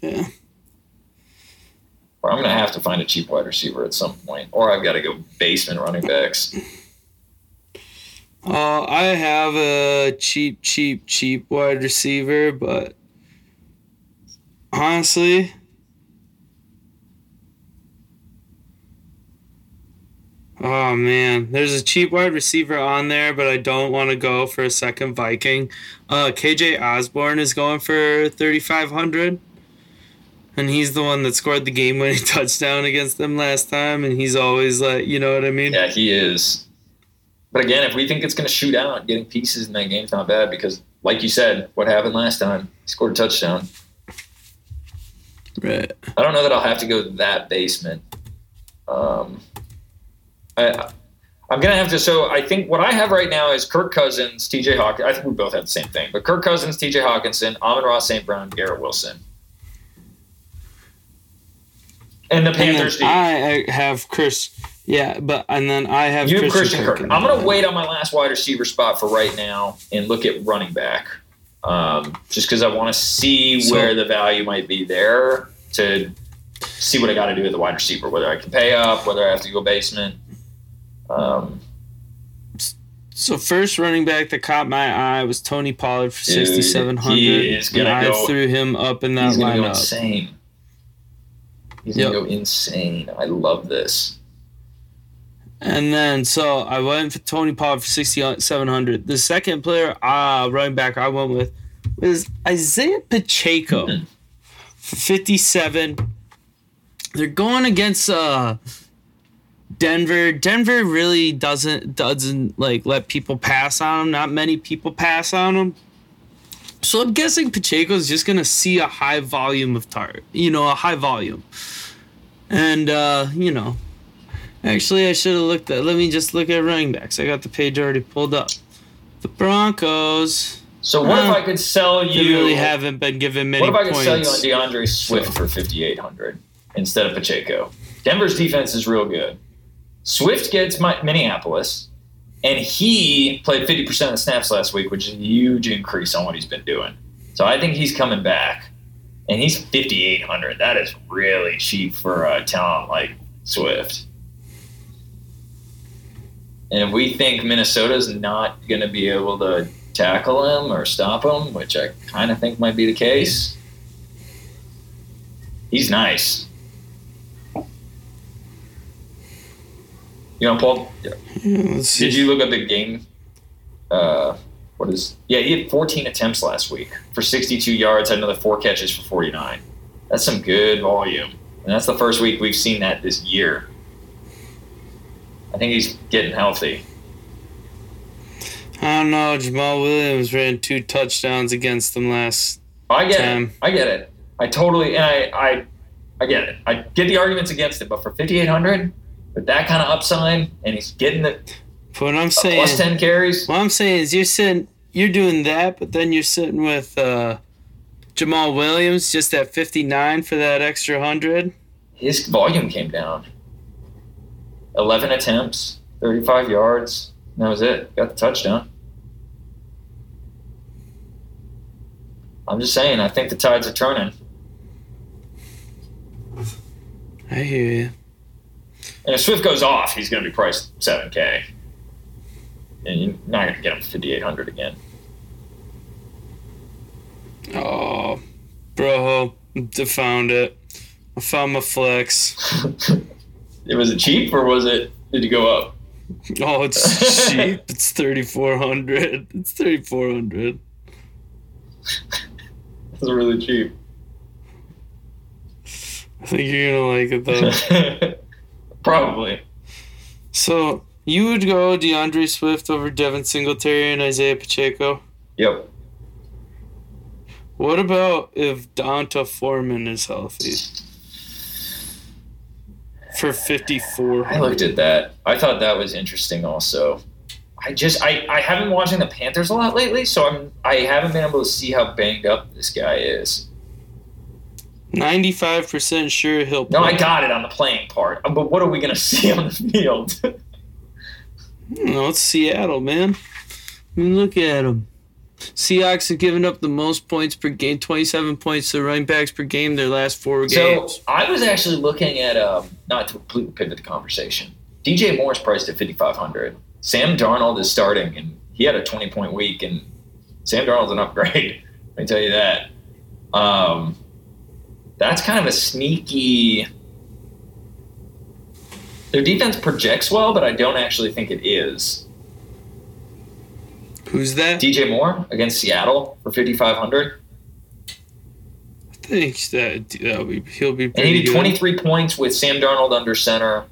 [0.00, 0.26] Yeah.
[2.22, 4.84] Or I'm gonna have to find a cheap wide receiver at some point, or I've
[4.84, 6.54] got to go basement running backs.
[8.44, 12.96] Uh, I have a cheap, cheap, cheap wide receiver, but
[14.72, 15.52] honestly,
[20.60, 24.46] oh man, there's a cheap wide receiver on there, but I don't want to go
[24.48, 25.70] for a second Viking.
[26.08, 29.38] Uh, KJ Osborn is going for 3,500.
[30.56, 34.20] And he's the one that scored the game winning touchdown against them last time, and
[34.20, 35.72] he's always like, you know what I mean?
[35.72, 36.66] Yeah, he is.
[37.52, 40.12] But again, if we think it's going to shoot out, getting pieces in that game's
[40.12, 42.68] not bad because, like you said, what happened last time?
[42.82, 43.68] He scored a touchdown.
[45.62, 45.92] Right.
[46.16, 48.02] I don't know that I'll have to go that basement.
[48.88, 49.40] Um,
[50.56, 50.90] I,
[51.50, 51.98] I'm gonna have to.
[51.98, 54.76] So I think what I have right now is Kirk Cousins, T.J.
[54.76, 55.06] Hawkins.
[55.06, 57.00] I think we both have the same thing, but Kirk Cousins, T.J.
[57.00, 58.24] Hockenson, Amon Ross, St.
[58.24, 59.18] Brown, Garrett Wilson,
[62.32, 62.96] and the Panthers.
[62.98, 63.04] do.
[63.04, 64.50] I I have Chris.
[64.84, 66.98] Yeah, but and then I have You Christian, Christian Kirk.
[66.98, 67.10] Kirk.
[67.10, 70.44] I'm gonna wait on my last wide receiver spot for right now and look at
[70.44, 71.06] running back,
[71.62, 76.10] um, just because I want to see So- where the value might be there to
[76.64, 79.06] see what I got to do with the wide receiver, whether I can pay up,
[79.06, 80.16] whether I have to go basement.
[81.08, 81.60] Um,
[83.14, 87.18] So first running back that caught my eye was Tony Pollard for sixty seven hundred.
[87.18, 89.68] he is gonna I go- threw him up in that gonna go lineup.
[89.70, 90.30] insane.
[91.84, 92.12] He's Yep.
[92.12, 93.10] gonna go insane.
[93.18, 94.18] I love this.
[95.60, 99.06] And then so I went for Tony Pollard for sixty seven hundred.
[99.06, 101.52] The second player, uh, running back I went with
[101.98, 104.06] was Isaiah Pacheco Mhm.
[104.76, 105.96] for fifty seven.
[107.14, 108.56] They're going against uh
[109.78, 110.32] Denver.
[110.32, 114.10] Denver really doesn't doesn't like let people pass on them.
[114.10, 115.74] Not many people pass on them.
[116.84, 120.68] So I'm guessing Pacheco is just gonna see a high volume of tar, you know,
[120.68, 121.44] a high volume,
[122.50, 123.76] and uh, you know,
[124.64, 125.84] actually I should have looked at.
[125.84, 127.20] Let me just look at running backs.
[127.20, 128.48] I got the page already pulled up.
[129.20, 130.60] The Broncos.
[130.80, 132.36] So what if Uh, I could sell you?
[132.36, 134.28] really haven't been given many what if I could points.
[134.40, 136.40] sell you on D'Andre Swift for fifty eight hundred
[136.74, 137.70] instead of Pacheco?
[138.02, 139.38] Denver's defense is real good.
[140.02, 141.86] Swift gets my, Minneapolis,
[142.44, 146.14] and he played fifty percent of the snaps last week, which is a huge increase
[146.14, 146.96] on what he's been doing.
[147.34, 148.68] So I think he's coming back,
[149.28, 150.58] and he's fifty eight hundred.
[150.58, 153.12] That is really cheap for a talent like
[153.44, 154.06] Swift.
[156.70, 161.22] And if we think Minnesota's not going to be able to tackle him or stop
[161.22, 163.58] him, which I kind of think might be the case,
[165.70, 166.46] he's nice.
[167.54, 167.66] You
[170.48, 172.04] know, Paul, Yeah, see.
[172.04, 173.06] did you look up the game?
[173.90, 174.36] Uh,
[174.76, 175.16] what is?
[175.28, 179.02] Yeah, he had 14 attempts last week for 62 yards, had another four catches for
[179.02, 179.60] 49.
[180.08, 181.30] That's some good volume,
[181.64, 183.68] and that's the first week we've seen that this year.
[185.54, 186.84] I think he's getting healthy.
[188.80, 189.38] I don't know.
[189.38, 192.60] Jamaal Williams ran two touchdowns against them last.
[192.90, 193.44] I get Time.
[193.44, 193.52] it.
[193.62, 194.12] I get it.
[194.38, 195.66] I totally and I, I
[196.20, 196.56] I get it.
[196.66, 198.92] I get the arguments against it, but for 5800
[199.34, 201.38] with that kind of upside and he's getting the
[201.98, 202.56] What I'm saying.
[202.64, 206.22] plus 10 carries, What I'm saying is you're sitting, you're doing that, but then you're
[206.22, 207.38] sitting with uh,
[208.14, 211.52] Jamaal Williams just at 59 for that extra hundred.
[211.94, 213.26] his volume came down.
[214.76, 217.12] 11 attempts, 35 yards.
[217.36, 217.94] And that was it.
[217.96, 218.68] Got the touchdown.
[222.48, 224.12] I'm just saying, I think the tides are turning.
[227.30, 227.90] I hear you.
[229.04, 231.44] And if Swift goes off, he's going to be priced 7K.
[232.86, 234.76] And you're not going to get him 5,800 again.
[237.54, 238.20] Oh,
[238.76, 240.56] bro, I found it.
[241.16, 242.36] I found my flex.
[243.66, 245.76] it was it cheap or was it did you go up?
[246.40, 247.62] Oh, it's cheap.
[247.68, 249.26] It's 3,400.
[249.34, 250.58] It's 3,400.
[251.82, 253.76] It's really cheap.
[256.22, 258.14] I think you're gonna like it though.
[258.82, 259.42] Probably.
[260.32, 265.02] so you would go D'Andre Swift over Devin Singletary and Isaiah Pacheco.
[265.36, 265.68] Yep.
[267.56, 270.54] What about if D'Onta Foreman is healthy?
[273.16, 274.26] For 54.
[274.26, 275.14] I looked at that.
[275.26, 277.00] I thought that was interesting also.
[277.64, 280.76] I just I, I haven't been watching the Panthers a lot lately, so I'm I
[280.76, 283.48] haven't been able to see how banged up this guy is.
[284.94, 288.20] 95% sure he'll No, I got it on the playing part.
[288.24, 290.20] uh, But what are we gonna see on the field?
[291.70, 293.16] No, it's Seattle, man.
[293.96, 294.88] I mean, look at them.
[295.38, 299.42] Seahawks have given up the most points per game, 27 points to running backs per
[299.42, 300.96] game their last four so games.
[300.96, 304.54] So I was actually looking at um not to completely pivot the conversation.
[304.84, 306.56] DJ Moore's priced at fifty five hundred.
[306.80, 309.80] Sam Darnold is starting and he had a twenty point week and
[310.44, 311.62] Sam Darnold's an upgrade.
[311.96, 312.70] Let me tell you that.
[313.34, 313.96] Um,
[315.02, 316.66] that's kind of a sneaky.
[319.10, 322.06] Their defense projects well, but I don't actually think it is.
[324.10, 324.60] Who's that?
[324.60, 327.14] DJ Moore against Seattle for 5,500.
[327.88, 331.34] I think that uh, that'll be, he'll be And he did good.
[331.34, 333.64] 23 points with Sam Darnold under center.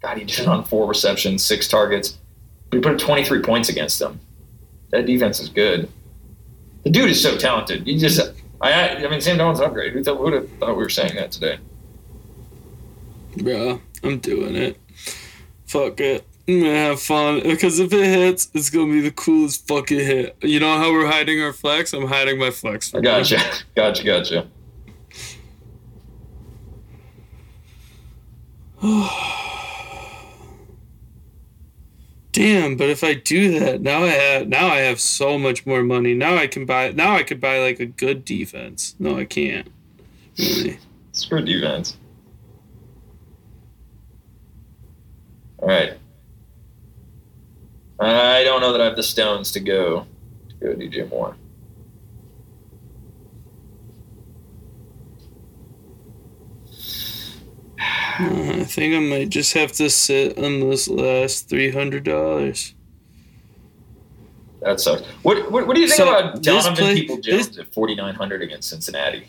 [0.00, 2.16] God, he did it on four receptions, six targets.
[2.72, 4.20] We put up 23 points against them.
[4.90, 5.90] That defense is good.
[6.84, 7.86] The dude is so talented.
[7.86, 8.20] You just,
[8.60, 9.92] I, I mean, Sam Darnold's an upgrade.
[9.92, 11.58] Who, would have thought we were saying that today?
[13.36, 14.76] Bro, I'm doing it.
[15.66, 16.26] Fuck it.
[16.48, 20.36] I'm gonna have fun because if it hits, it's gonna be the coolest fucking hit.
[20.40, 21.92] You know how we're hiding our flex?
[21.92, 22.94] I'm hiding my flex.
[22.94, 23.38] I gotcha,
[23.76, 24.46] gotcha, gotcha.
[32.32, 35.82] Damn, but if I do that, now I have now I have so much more
[35.82, 36.14] money.
[36.14, 38.94] Now I can buy now I could buy like a good defense.
[38.98, 39.68] No, I can't.
[40.38, 40.78] Really.
[41.12, 41.96] Screw defense.
[45.58, 45.98] All right.
[48.00, 50.06] I don't know that I have the stones to go
[50.48, 51.36] to go DJ Moore.
[58.18, 62.74] I think I might just have to sit on this last three hundred dollars.
[64.60, 65.02] That sucks.
[65.22, 68.14] What what, what do you think So, about Donovan play- People Jones at forty nine
[68.14, 69.28] hundred against Cincinnati?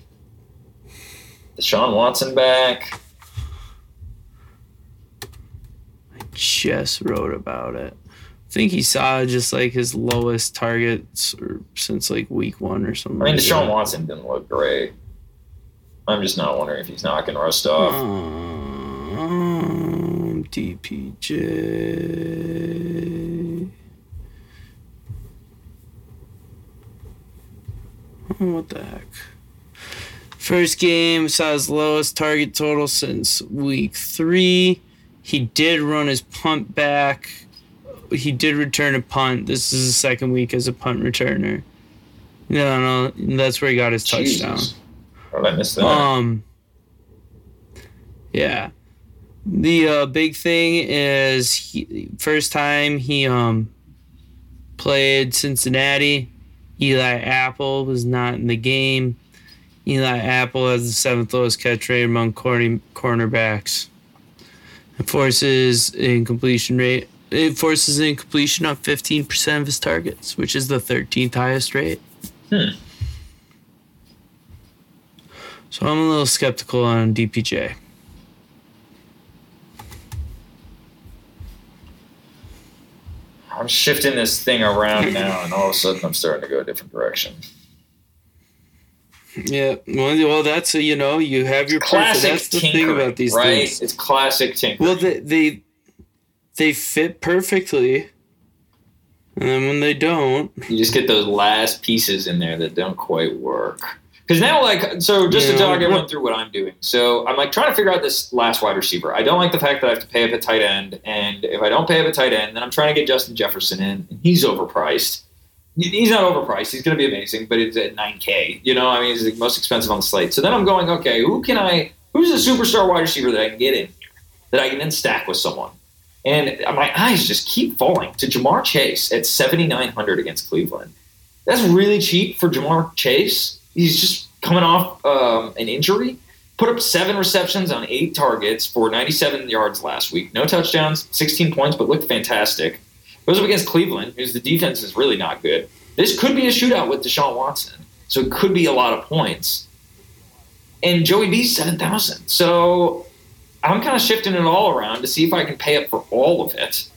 [1.58, 3.00] Deshaun Watson back.
[5.24, 7.96] I just wrote about it.
[8.08, 12.96] I think he saw just like his lowest targets or, since like week one or
[12.96, 13.22] something.
[13.22, 13.72] I mean, like Deshaun that.
[13.72, 14.94] Watson didn't look great.
[16.08, 17.94] I'm just not wondering if he's not going to rust off.
[19.20, 21.40] Um, DPJ.
[28.40, 29.08] Oh, what the heck?
[30.38, 34.80] First game saw his lowest target total since week three.
[35.22, 37.30] He did run his punt back.
[38.12, 39.48] He did return a punt.
[39.48, 41.62] This is the second week as a punt returner.
[42.48, 44.56] No, no, that's where he got his touchdown.
[44.56, 44.76] Jesus.
[45.36, 45.84] Did I miss that?
[45.84, 46.44] Um.
[48.32, 48.70] Yeah,
[49.46, 53.70] the uh, big thing is he, first time he um
[54.78, 56.32] played Cincinnati.
[56.82, 59.18] Eli Apple was not in the game.
[59.86, 63.88] Eli Apple has the seventh lowest catch rate among corny, cornerbacks.
[64.98, 67.10] It forces incompletion rate.
[67.32, 72.02] It forces incompletion on 15% of his targets, which is the 13th highest rate.
[72.50, 72.70] Hmm.
[75.70, 77.76] So I'm a little skeptical on DPJ.
[83.60, 86.62] I'm shifting this thing around now, and all of a sudden I'm starting to go
[86.62, 87.36] a different direction.
[89.36, 91.82] Yeah, well, that's a, you know you have your.
[91.82, 93.68] Classic That's the thing about these right?
[93.68, 93.82] things.
[93.82, 94.88] It's classic tinkering.
[94.88, 95.64] Well, they, they
[96.56, 98.10] they fit perfectly,
[99.36, 102.98] and then when they don't, you just get those last pieces in there that don't
[102.98, 104.00] quite work.
[104.30, 105.58] Because now, like, so just to Yeah.
[105.58, 106.74] talk everyone through what I'm doing.
[106.82, 109.12] So I'm like trying to figure out this last wide receiver.
[109.16, 111.44] I don't like the fact that I have to pay up at tight end, and
[111.44, 113.80] if I don't pay up at tight end, then I'm trying to get Justin Jefferson
[113.82, 115.22] in, and he's overpriced.
[115.76, 116.72] He's not overpriced.
[116.72, 118.60] He's going to be amazing, but it's at 9K.
[118.64, 120.32] You know, I mean, he's the most expensive on the slate.
[120.32, 121.94] So then I'm going, okay, who can I?
[122.14, 123.96] Who's a superstar wide receiver that I can get in here
[124.52, 125.72] that I can then stack with someone?
[126.26, 130.94] And my eyes just keep falling to Ja'Marr Chase at 7,900 against Cleveland.
[131.46, 133.59] That's really cheap for Ja'Marr Chase.
[133.80, 136.18] He's just coming off um, an injury.
[136.58, 140.34] Put up seven receptions on eight targets for 97 yards last week.
[140.34, 142.82] No touchdowns, 16 points, but looked fantastic.
[143.26, 145.70] Goes up against Cleveland, whose the defense is really not good.
[145.96, 149.06] This could be a shootout with Deshaun Watson, so it could be a lot of
[149.06, 149.70] points.
[150.84, 152.28] And Joey B's 7,000.
[152.28, 153.06] So
[153.64, 156.04] I'm kind of shifting it all around to see if I can pay up for
[156.12, 156.90] all of it.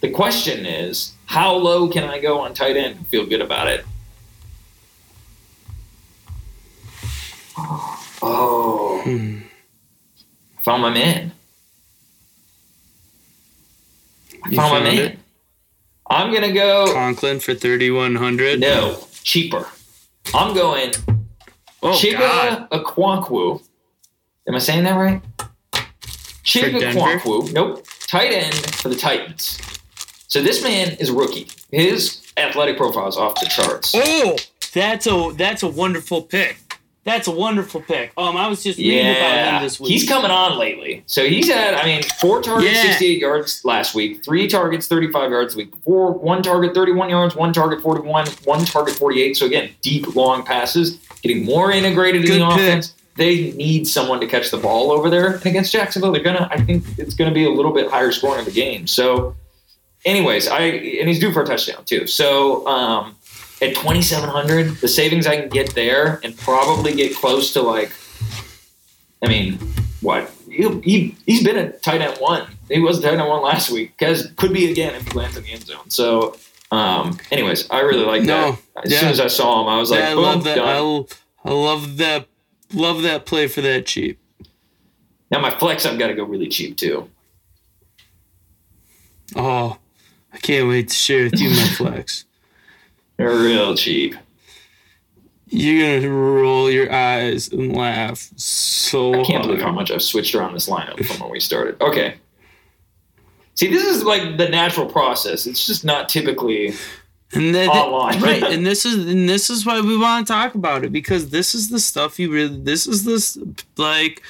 [0.00, 3.68] The question is, how low can I go on tight end and feel good about
[3.68, 3.84] it?
[7.58, 9.38] Oh, hmm,
[10.60, 11.32] found my man.
[14.44, 14.98] I You found my man.
[14.98, 15.18] it?
[16.08, 18.60] I'm gonna go Conklin for thirty one hundred.
[18.60, 19.66] no cheaper.
[20.34, 20.92] I'm going
[21.82, 21.92] Oh.
[21.92, 22.68] Chiga.
[24.48, 25.20] Am I saying that right?
[26.44, 27.52] Chiga Denver?
[27.52, 27.86] Nope.
[28.06, 29.58] Tight end for the Titans.
[30.28, 31.48] So this man is a rookie.
[31.70, 33.92] His athletic profile is off the charts.
[33.94, 34.36] Oh,
[34.72, 36.58] that's a that's a wonderful pick.
[37.06, 38.12] That's a wonderful pick.
[38.16, 39.92] Um, I was just reading about him this week.
[39.92, 41.04] he's coming on lately.
[41.06, 42.82] So he's had, I mean, four targets, Yeah.
[42.90, 47.36] 68 yards last week, three targets, 35 yards the week before, one target, 31 yards,
[47.36, 49.36] one target, 41, one target, 48.
[49.36, 52.54] So again, deep, long passes, getting more integrated in the pick.
[52.56, 52.94] offense.
[53.14, 55.36] They need someone to catch the ball over there.
[55.36, 56.48] And against Jacksonville, they're gonna.
[56.50, 58.86] I think it's gonna be a little bit higher scoring of the game.
[58.86, 59.34] So,
[60.04, 62.06] anyways, I and he's due for a touchdown too.
[62.06, 63.15] So, um,
[63.62, 67.90] at 2700 the savings i can get there and probably get close to like
[69.22, 69.58] i mean
[70.02, 73.42] what he, he, he's been a tight end one he was a tight end one
[73.42, 76.36] last week because could be again if he lands in the end zone so
[76.70, 79.00] um anyways i really like No, that as yeah.
[79.00, 80.58] soon as i saw him i was like Yeah, I boom, love that.
[80.58, 81.04] I, done.
[81.44, 82.26] I love that.
[82.74, 84.18] Love that play for that cheap.
[85.30, 87.08] now my flex i've got to go really cheap too
[89.34, 89.78] Oh,
[90.32, 92.25] I can't wait to share with you my flex.
[93.16, 94.14] They're real cheap.
[95.48, 100.34] You're gonna roll your eyes and laugh so i can't believe how much i've switched
[100.34, 101.80] around this lineup from when we started.
[101.80, 102.16] Okay.
[103.54, 105.46] See this is like the natural process.
[105.46, 106.74] It's just not typically
[107.32, 110.92] And right, and this is and this is why we want to talk about it
[110.92, 112.60] because this is the stuff you really.
[112.60, 113.38] This is this
[113.76, 114.22] like,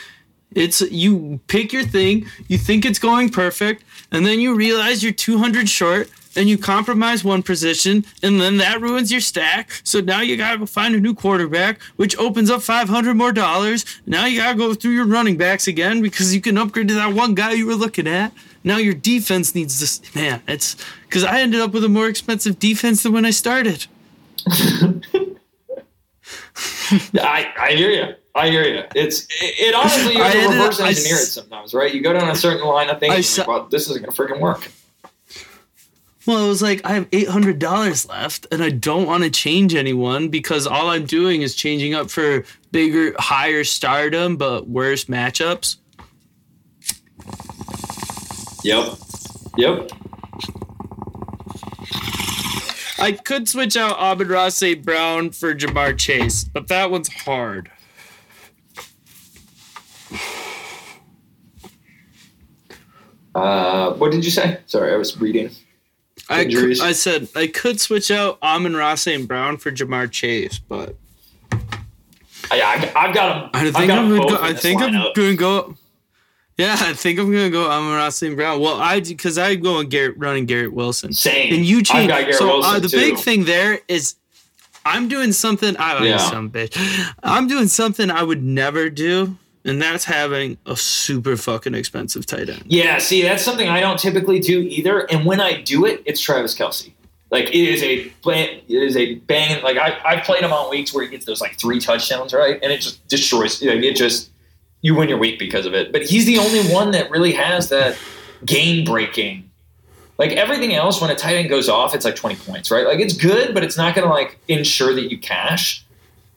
[0.54, 5.12] it's you pick your thing, you think it's going perfect, and then you realize you're
[5.12, 9.70] 200 short, and you compromise one position, and then that ruins your stack.
[9.84, 13.84] So now you gotta go find a new quarterback, which opens up 500 more dollars.
[14.06, 17.12] Now you gotta go through your running backs again because you can upgrade to that
[17.12, 18.32] one guy you were looking at.
[18.64, 20.14] Now your defense needs this.
[20.14, 23.86] Man, it's because I ended up with a more expensive defense than when I started.
[27.14, 28.14] I, I hear you.
[28.34, 28.82] I hear you.
[28.94, 31.92] It's it, it honestly you have to reverse I engineer it sometimes, right?
[31.92, 34.04] You go down a certain line of things, I and you're like, well, this isn't
[34.04, 34.70] gonna freaking work.
[36.26, 39.30] Well, it was like I have eight hundred dollars left, and I don't want to
[39.30, 45.04] change anyone because all I'm doing is changing up for bigger, higher stardom, but worse
[45.04, 45.76] matchups.
[48.64, 48.98] Yep.
[49.56, 49.90] Yep.
[52.98, 54.84] I could switch out Amon-Ra St.
[54.84, 57.70] Brown for Ja'Marr Chase, but that one's hard.
[63.34, 64.58] Uh, what did you say?
[64.66, 65.50] Sorry, I was reading.
[66.28, 70.96] I, could, I said I could switch out Amon-Ra and Brown for Ja'Marr Chase, but
[72.50, 73.50] I, I, I've got him.
[73.54, 74.36] I think I've got I'm gonna go.
[74.42, 75.74] I this think I'm gonna go.
[76.58, 78.34] Yeah, I think I'm gonna go Amon-Ra St.
[78.34, 78.60] Brown.
[78.60, 81.12] Well, I because I go and Garrett running Garrett Wilson.
[81.12, 81.52] Same.
[81.52, 82.08] And you I've change.
[82.08, 82.96] got Garrett So uh, the too.
[82.98, 84.14] big thing there is,
[84.84, 85.76] I'm doing something.
[85.78, 86.16] I like Yeah.
[86.18, 86.76] some bitch.
[87.22, 89.36] I'm doing something I would never do,
[89.66, 92.64] and that's having a super fucking expensive tight end.
[92.66, 95.00] Yeah, see, that's something I don't typically do either.
[95.10, 96.92] And when I do it, it's Travis Kelce.
[97.30, 99.62] Like it is a it is a bang.
[99.62, 102.58] Like I I've played him on weeks where he gets those like three touchdowns, right?
[102.62, 103.60] And it just destroys.
[103.60, 104.30] Like it just
[104.80, 105.90] you win your week because of it.
[105.90, 107.98] But he's the only one that really has that
[108.44, 109.50] game breaking.
[110.18, 112.86] Like everything else, when a tight end goes off, it's like twenty points, right?
[112.86, 115.84] Like it's good, but it's not going to like ensure that you cash.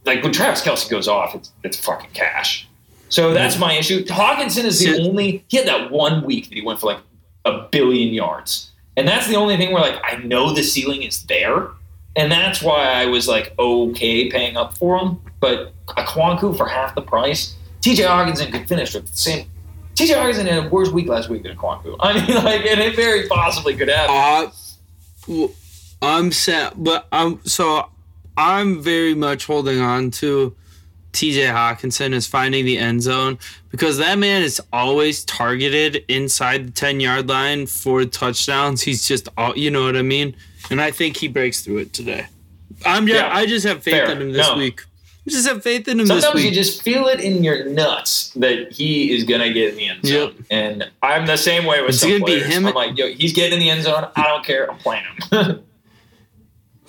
[0.05, 2.67] Like when Travis Kelce goes off, it's it's fucking cash.
[3.09, 4.05] So that's my issue.
[4.05, 5.43] Hockenson is the only.
[5.47, 7.01] He had that one week that he went for like
[7.45, 11.23] a billion yards, and that's the only thing where like I know the ceiling is
[11.23, 11.69] there,
[12.15, 15.19] and that's why I was like okay paying up for him.
[15.39, 18.03] But a Kwanku for half the price, T.J.
[18.03, 19.49] Hockenson could finish with the same.
[19.95, 20.13] T.J.
[20.13, 21.95] Hockenson had a worse week last week than Kwanku.
[21.99, 24.51] I mean, like, and it very possibly could happen.
[25.27, 25.47] Uh,
[26.01, 27.89] I'm sad, but I'm so
[28.37, 30.55] I'm very much holding on to
[31.11, 31.41] T.J.
[31.47, 33.39] Hockenson is finding the end zone
[33.71, 38.81] because that man is always targeted inside the ten yard line for touchdowns.
[38.81, 40.35] He's just all you know what I mean,
[40.69, 42.27] and I think he breaks through it today.
[42.85, 44.11] I'm just, Yeah, I just have faith fair.
[44.11, 44.55] in him this No.
[44.57, 44.81] week.
[45.27, 46.41] I just have faith in him Sometimes this week.
[46.43, 49.87] Sometimes you just feel it in your nuts that he is gonna get in the
[49.89, 50.45] end zone, Yep.
[50.49, 53.33] and I'm the same way with It's some gonna be him- I'm like, yo, he's
[53.33, 54.07] getting in the end zone.
[54.15, 54.71] I don't care.
[54.71, 55.59] I'm playing him.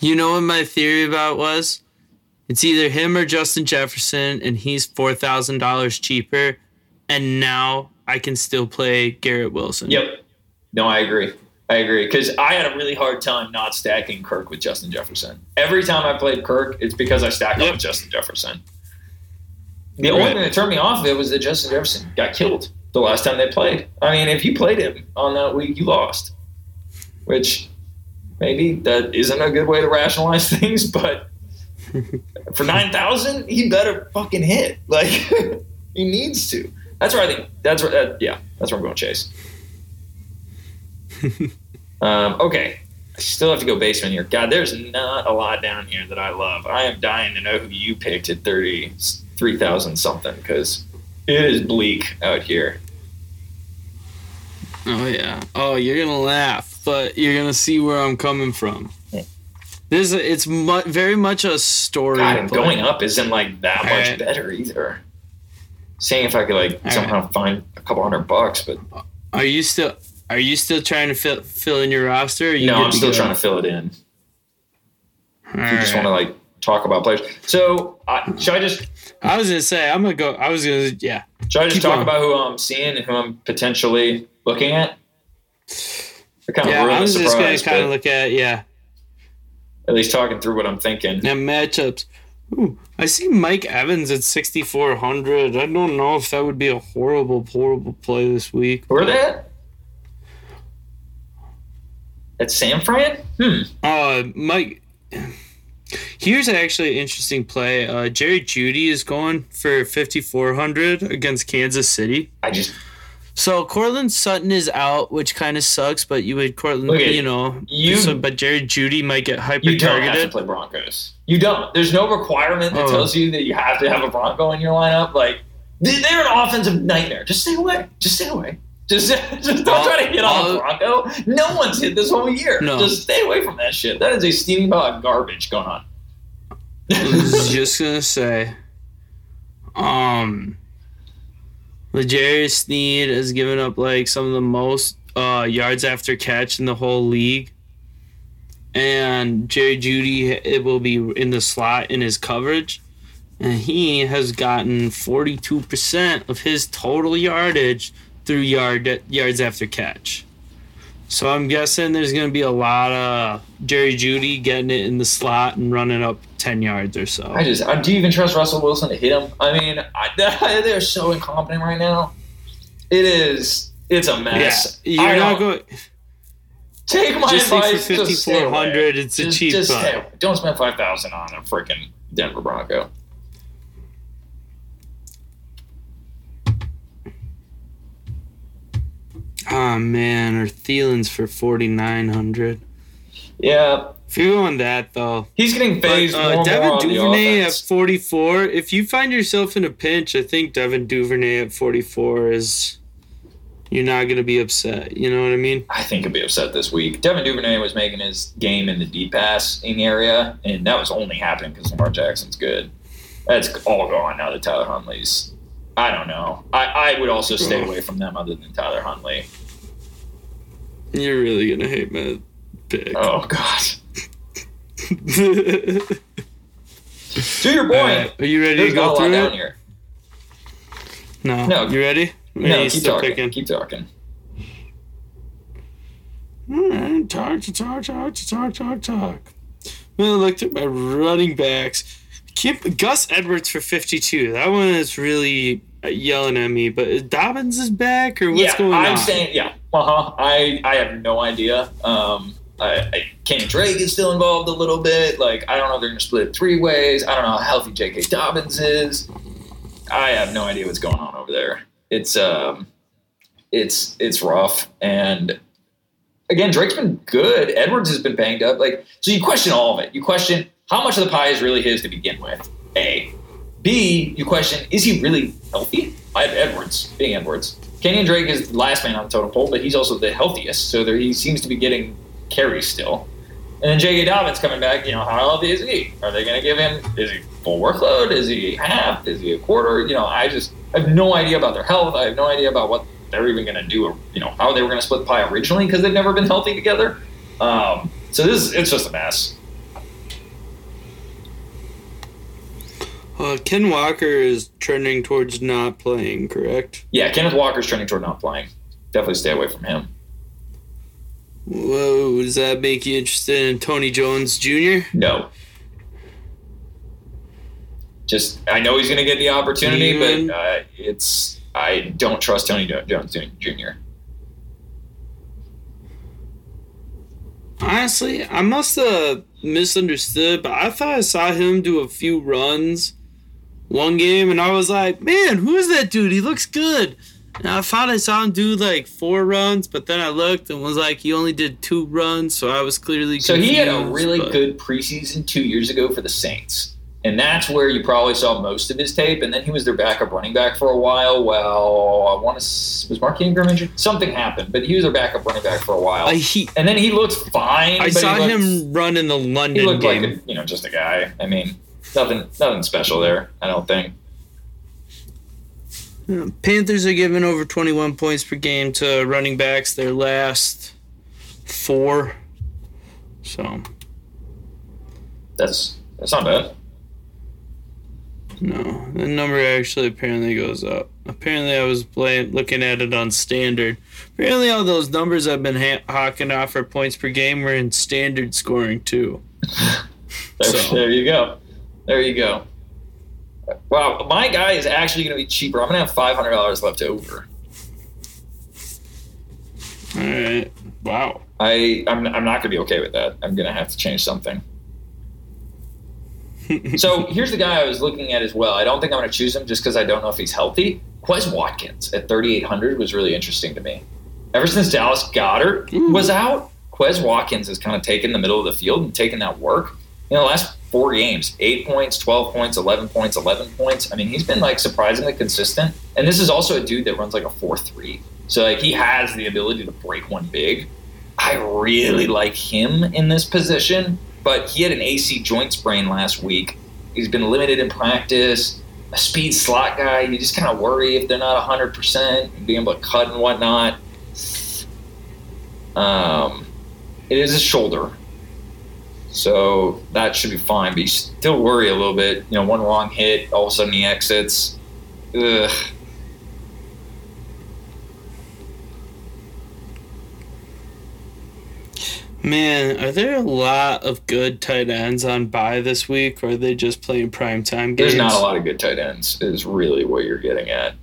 [0.03, 1.83] You know what my theory about was?
[2.51, 6.57] It's either him or Justin Jefferson, and he's four thousand dollars cheaper,
[7.09, 9.89] and now I can still play Garrett Wilson.
[9.91, 10.25] yep.
[10.73, 11.33] No, I agree.
[11.69, 15.39] I agree because I had a really hard time not stacking Kirk with Justin Jefferson.
[15.57, 17.69] Every time I played Kirk, it's because I stacked Yep.
[17.69, 18.61] up with Justin Jefferson.
[19.99, 22.71] The only thing that turned me off of it was that Justin Jefferson got killed
[22.95, 23.87] the last time they played.
[24.03, 26.33] I mean, if you played him on that week, you lost.
[27.27, 27.69] Which
[28.41, 31.29] maybe that isn't a good way to rationalize things, but
[32.55, 34.79] for nine thousand, he better fucking hit.
[34.89, 35.09] Like
[35.95, 36.71] he needs to.
[36.99, 37.49] That's where I think.
[37.63, 37.95] That's where.
[37.95, 38.95] Uh, yeah, that's where I'm going.
[38.95, 39.31] To chase.
[42.01, 42.81] um, okay,
[43.17, 44.25] I still have to go basement here.
[44.25, 46.67] God, there's not a lot down here that I love.
[46.67, 48.93] I am dying to know who you picked at thirty
[49.37, 50.85] three thousand something because
[51.27, 52.81] it is bleak out here.
[54.87, 55.41] Oh yeah.
[55.55, 58.91] Oh, you're gonna laugh, but you're gonna see where I'm coming from.
[59.91, 62.19] This it's mu- very much a story.
[62.19, 62.57] God, and play.
[62.59, 64.19] going up isn't like that much Alright.
[64.19, 65.01] better either.
[65.99, 66.93] Seeing if I could like Alright.
[66.93, 68.79] somehow find a couple hundred bucks, but
[69.33, 69.97] Are you still?
[70.31, 72.55] Are you still trying to fill fill in your roster?
[72.57, 73.91] You no, I'm still trying to fill it in.
[75.53, 76.05] All You just right.
[76.05, 77.21] want to like talk about players.
[77.43, 78.89] So I, should I just
[79.23, 80.35] I was gonna say I'm gonna go.
[80.35, 81.25] I was gonna yeah.
[81.49, 84.97] should I just Keep talk about who I'm seeing and who I'm potentially looking at?
[86.49, 88.63] I kind of Yeah, I was just gonna kind of look at yeah.
[89.91, 91.19] At least talking through what I'm thinking.
[91.19, 92.05] Now matchups.
[92.53, 95.57] Ooh, I see Mike Evans at 6,400.
[95.57, 98.85] I don't know if that would be a horrible, horrible play this week.
[98.87, 99.51] Where they at?
[102.39, 103.19] At San Fran?
[103.37, 103.63] Hmm.
[103.83, 104.81] Uh, Mike.
[106.21, 107.89] Here's actually an interesting play.
[107.89, 112.31] Uh, Jerry Jeudy is going for 5,400 against Kansas City.
[112.45, 112.73] I just
[113.35, 116.05] So Courtland Sutton is out, which kind of sucks.
[116.05, 119.39] But you would Courtland, Look at you know, you- So, but Jerry Jeudy might get
[119.39, 120.31] hyper you don't have to targeted.
[120.33, 121.13] play Broncos.
[121.27, 121.73] You don't.
[121.73, 122.91] There's no requirement that Oh.
[122.91, 125.15] tells you that you have to have a Bronco in your lineup.
[125.15, 125.39] Like
[125.81, 127.25] they- they're an offensive nightmare.
[127.25, 127.87] Just stay away.
[128.01, 128.59] Just stay away.
[128.89, 129.09] Just,
[129.43, 131.09] just don't I'll- try to hit on Bronco.
[131.27, 132.61] No one's hit this whole year.
[132.61, 132.79] No.
[132.79, 134.01] Just stay away from that shit.
[134.01, 135.85] That is a steaming pile of garbage going on.
[136.93, 138.53] I was just gonna say,
[139.77, 140.57] um,
[141.93, 146.67] L'Jarius Sneed has given up like some of the most uh, yards after catch in
[146.67, 147.51] the whole league,
[148.75, 152.81] and Jerry Jeudy it will be in the slot in his coverage,
[153.41, 157.93] and he has gotten forty two percent of his total yardage
[158.25, 160.25] through yard yards after catch.
[161.11, 164.99] So I'm guessing there's going to be a lot of Jerry Jeudy getting it in
[164.99, 167.33] the slot and running up 10 yards or so.
[167.35, 169.33] I just, I, do you even trust Russell Wilson to hit him?
[169.41, 170.11] I mean, I,
[170.65, 172.13] they're so incompetent right now.
[172.91, 174.81] It is, it's a mess.
[174.85, 175.61] Yeah, you're I not going.
[176.87, 178.09] Take my Just like for advice.
[178.09, 179.73] just 5400 it's a Just- cheap just.
[180.21, 182.89] Don't spend five thousand on a freaking Denver Bronco.
[189.51, 192.61] Oh man, or Thielen's for 4900.
[193.39, 196.89] Yeah, If you're going that though, he's getting phased more uh, and Devin more on
[196.89, 198.43] Duvernay at 44.
[198.45, 202.77] If you find yourself in a pinch, I think Devin Duvernay at 44 is.
[203.73, 204.97] You're not gonna be upset.
[204.97, 205.65] You know what I mean?
[205.71, 207.01] I think he'll be upset this week.
[207.03, 211.15] Devin Duvernay was making his game in the deep passing area, and that was only
[211.15, 212.69] happening because Lamar Jackson's good.
[213.29, 215.33] That's all gone now that Tyler Huntley's.
[215.77, 216.45] I don't know.
[216.53, 217.69] I, I would also stay hmm.
[217.69, 219.25] away from them other than Tyler Huntley.
[220.93, 222.21] You're really gonna hate my
[222.69, 222.93] pick.
[222.97, 223.63] Oh God.
[227.43, 229.13] To your All point, right, Are you ready there's to not a go lot through
[229.13, 229.33] down it?
[229.33, 229.57] here.
[231.25, 231.47] No.
[231.47, 231.67] No.
[231.67, 232.13] You ready?
[232.37, 233.11] Or No, you keep talking.
[233.11, 233.31] picking?
[233.31, 233.89] Keep talking.
[236.51, 239.19] Alright, talk, talk, talk, talk, talk, talk.
[239.97, 242.00] Well, I looked at my running backs.
[242.41, 244.33] Keep Gus Edwards for 52.
[244.33, 246.71] That one is really uh, yelling at me.
[246.71, 248.79] But Dobbins is back, or what's going on?
[248.79, 248.99] yeah, going I'm on?
[248.99, 249.53] saying yeah.
[249.75, 250.15] Uh huh.
[250.17, 251.71] I I have no idea.
[251.85, 255.19] Um, I, I, Kenny Drake is still involved a little bit.
[255.19, 257.05] Like I don't know if they're gonna split it three ways.
[257.05, 258.01] I don't know how healthy J.K.
[258.09, 259.11] Dobbins is.
[259.91, 261.65] I have no idea what's going on over there.
[261.91, 262.67] It's um,
[263.53, 264.67] it's it's rough.
[264.81, 265.39] And
[266.31, 267.51] again, Drake's been good.
[267.51, 268.59] Edwards has been banged up.
[268.59, 269.95] Like so, you question all of it.
[269.95, 272.49] You question how much of the pie is really his to begin with.
[272.77, 273.13] A.
[273.63, 274.15] B.
[274.17, 275.95] You question is he really healthy?
[276.15, 277.57] I have Edwards being Edwards.
[277.81, 280.71] Kenyan Drake is the last man on the totem pole, but he's also the healthiest,
[280.71, 281.97] so there, he seems to be getting
[282.29, 283.09] carries still.
[283.63, 284.05] And then J.K.
[284.05, 285.93] Dobbins coming back, you know, how healthy is he?
[286.03, 288.11] Are they going to give him, is he full workload?
[288.11, 289.07] Is he half?
[289.07, 289.87] Is he a quarter?
[289.87, 291.95] You know, I just I have no idea about their health.
[291.95, 294.53] I have no idea about what they're even going to do, or, you know, how
[294.53, 296.99] they were going to split the pie originally because they've never been healthy together.
[297.41, 299.37] Um, so this is, it's just a mess.
[303.21, 306.87] Uh, Ken Walker is trending towards not playing, correct?
[306.91, 308.49] Yeah, Kenneth Walker's trending toward not playing.
[308.93, 309.89] Definitely stay away from him.
[311.45, 314.87] Whoa, does that make you interested in Tony Jones Jr.?
[314.95, 315.29] No.
[318.07, 322.23] Just, I know he's going to get the opportunity, Even- but uh, it's, I don't
[322.23, 323.73] trust Tony Jones Jr.
[327.61, 332.95] Honestly, I must have misunderstood, but I thought I saw him do a few runs
[333.71, 336.13] one game, and I was like, man, who is that dude?
[336.13, 336.97] He looks good.
[337.37, 340.61] And I thought I saw him do like four runs, but then I looked and
[340.61, 343.87] was like, he only did two runs, so I was clearly So he had a
[343.87, 346.77] really but- good preseason two years ago for the Saints.
[347.03, 349.23] And that's where you probably saw most of his tape.
[349.23, 351.25] And then he was their backup running back for a while.
[351.25, 352.89] Well, I want to.
[352.91, 353.71] Was Mark Ingram injured?
[353.81, 356.09] Something happened, but he was their backup running back for a while.
[356.09, 357.81] I, he, and then he looked fine.
[357.81, 360.03] I saw looked, him run in the He London looked game.
[360.03, 361.11] like a, you know just a guy.
[361.19, 361.57] I mean,
[361.95, 363.31] nothing nothing special there.
[363.41, 363.95] I don't think.
[366.09, 370.73] Uh, Panthers are giving over 21 points per game to running backs their last
[371.45, 372.17] four.
[373.23, 373.63] So,
[375.37, 376.53] That's that's not bad.
[378.41, 380.89] no, the number actually apparently goes up.
[381.07, 383.77] Apparently, I was playing, looking at it on standard.
[384.15, 387.71] Apparently, all those numbers I've been ha- hawking off for points per game were in
[387.73, 389.23] standard scoring too.
[390.41, 391.39] There, So- there you go.
[391.91, 392.47] There you go.
[393.69, 395.61] Wow, my guy is actually going to be cheaper.
[395.61, 397.27] I'm going to have five hundred dollars left over.
[399.97, 400.53] All right.
[400.85, 401.23] Wow.
[401.41, 403.17] I I'm, I'm not going to be okay with that.
[403.25, 404.41] I'm going to have to change something.
[406.77, 408.55] So here's the guy I was looking at as well.
[408.55, 410.33] I don't think I'm going to choose him just because I don't know if he's
[410.33, 410.81] healthy.
[411.03, 413.85] Quez Watkins at 3,800 was really interesting to me.
[414.35, 415.93] Ever since Dallas Goedert Ooh.
[415.93, 419.21] was out, Quez Watkins has kind of taken the middle of the field and taken
[419.21, 419.77] that work.
[420.11, 423.93] You know, the last four games, eight points, 12 points, 11 points, 11 points.
[423.93, 425.75] I mean, he's been like surprisingly consistent.
[425.97, 428.01] And this is also a dude that runs like a 4 3.
[428.29, 430.69] So, like, he has the ability to break one big.
[431.19, 436.23] I really like him in this position, but he had an AC joint sprain last
[436.23, 436.57] week.
[436.95, 438.63] He's been limited in practice.
[438.93, 442.63] A speed slot guy, you just kind of worry if they're not 100% and being
[442.63, 443.79] able to cut and whatnot.
[445.77, 446.47] Um,
[447.09, 447.91] it is his shoulder,
[449.11, 450.73] so that should be fine.
[450.73, 452.25] But you still worry a little bit.
[452.31, 454.59] You know, one wrong hit, all of a sudden he exits.
[455.15, 455.51] Ugh.
[462.23, 466.37] Man, are there a lot of good tight ends on bye this week, or are
[466.37, 467.79] they just playing primetime games?
[467.79, 469.21] There's not a lot of good tight ends.
[469.23, 470.75] Is really what you're getting at.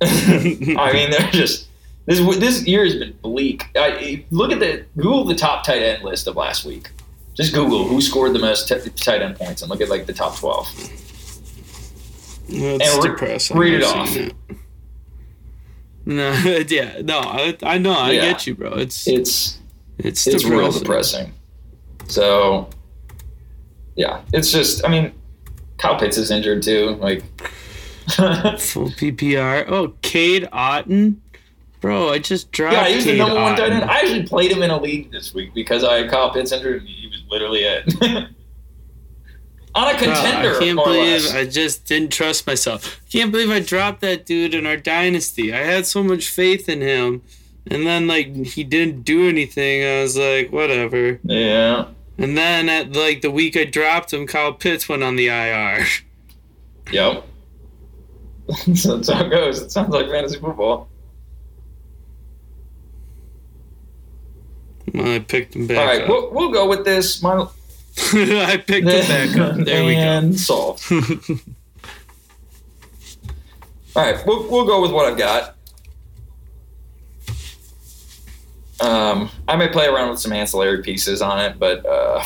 [0.00, 1.66] I mean, they're just
[2.06, 3.64] this this year has been bleak.
[3.76, 6.90] I, look at the Google the top tight end list of last week.
[7.34, 10.12] Just Google who scored the most t- tight end points and look at like the
[10.12, 10.68] top twelve.
[12.48, 13.56] That's And re- depressing.
[13.56, 14.14] read it off.
[14.16, 14.34] it.
[16.06, 16.32] No,
[16.68, 18.20] yeah, no, I, I know, I Yeah.
[18.32, 18.74] get you, bro.
[18.74, 19.58] It's It's
[19.98, 20.50] it's it's depressing.
[20.58, 21.32] real depressing.
[22.06, 22.68] So,
[23.96, 24.84] yeah, it's just.
[24.84, 25.12] I mean,
[25.78, 26.90] Kyle Pitts is injured too.
[27.00, 27.22] Like,
[28.10, 29.64] Full PPR.
[29.68, 31.16] Oh, Cade Otton,
[31.84, 32.08] bro.
[32.08, 32.72] I just dropped.
[32.76, 33.84] yeah, he was the number one tight end.
[33.84, 36.80] I actually played him in a league this week because I had Kyle Pitts injured.
[36.80, 37.94] and He was literally it.
[39.76, 41.34] On a Bro, contender, I can't believe.
[41.34, 43.02] I just didn't trust myself.
[43.06, 45.52] I Can't believe I dropped that dude in our dynasty.
[45.52, 47.22] I had so much faith in him,
[47.66, 49.84] and then like he didn't do anything.
[49.84, 51.18] I was like, whatever.
[51.24, 51.88] Yeah.
[52.16, 55.84] And then at like the week I dropped him, Kyle Pitts went on the IR.
[56.92, 57.24] Yep.
[58.74, 59.60] so that's how it goes.
[59.60, 60.88] It sounds like fantasy football.
[64.94, 66.08] I picked him back All right, up.
[66.08, 67.22] we'll, we'll go with this.
[67.22, 67.32] My,
[68.12, 69.56] I picked him back up.
[69.64, 70.00] There we go.
[70.00, 70.84] and solved.
[73.96, 75.56] All right, we'll, we'll go with what I've got.
[78.80, 82.22] Um, I may play around with some ancillary pieces on it, but uh,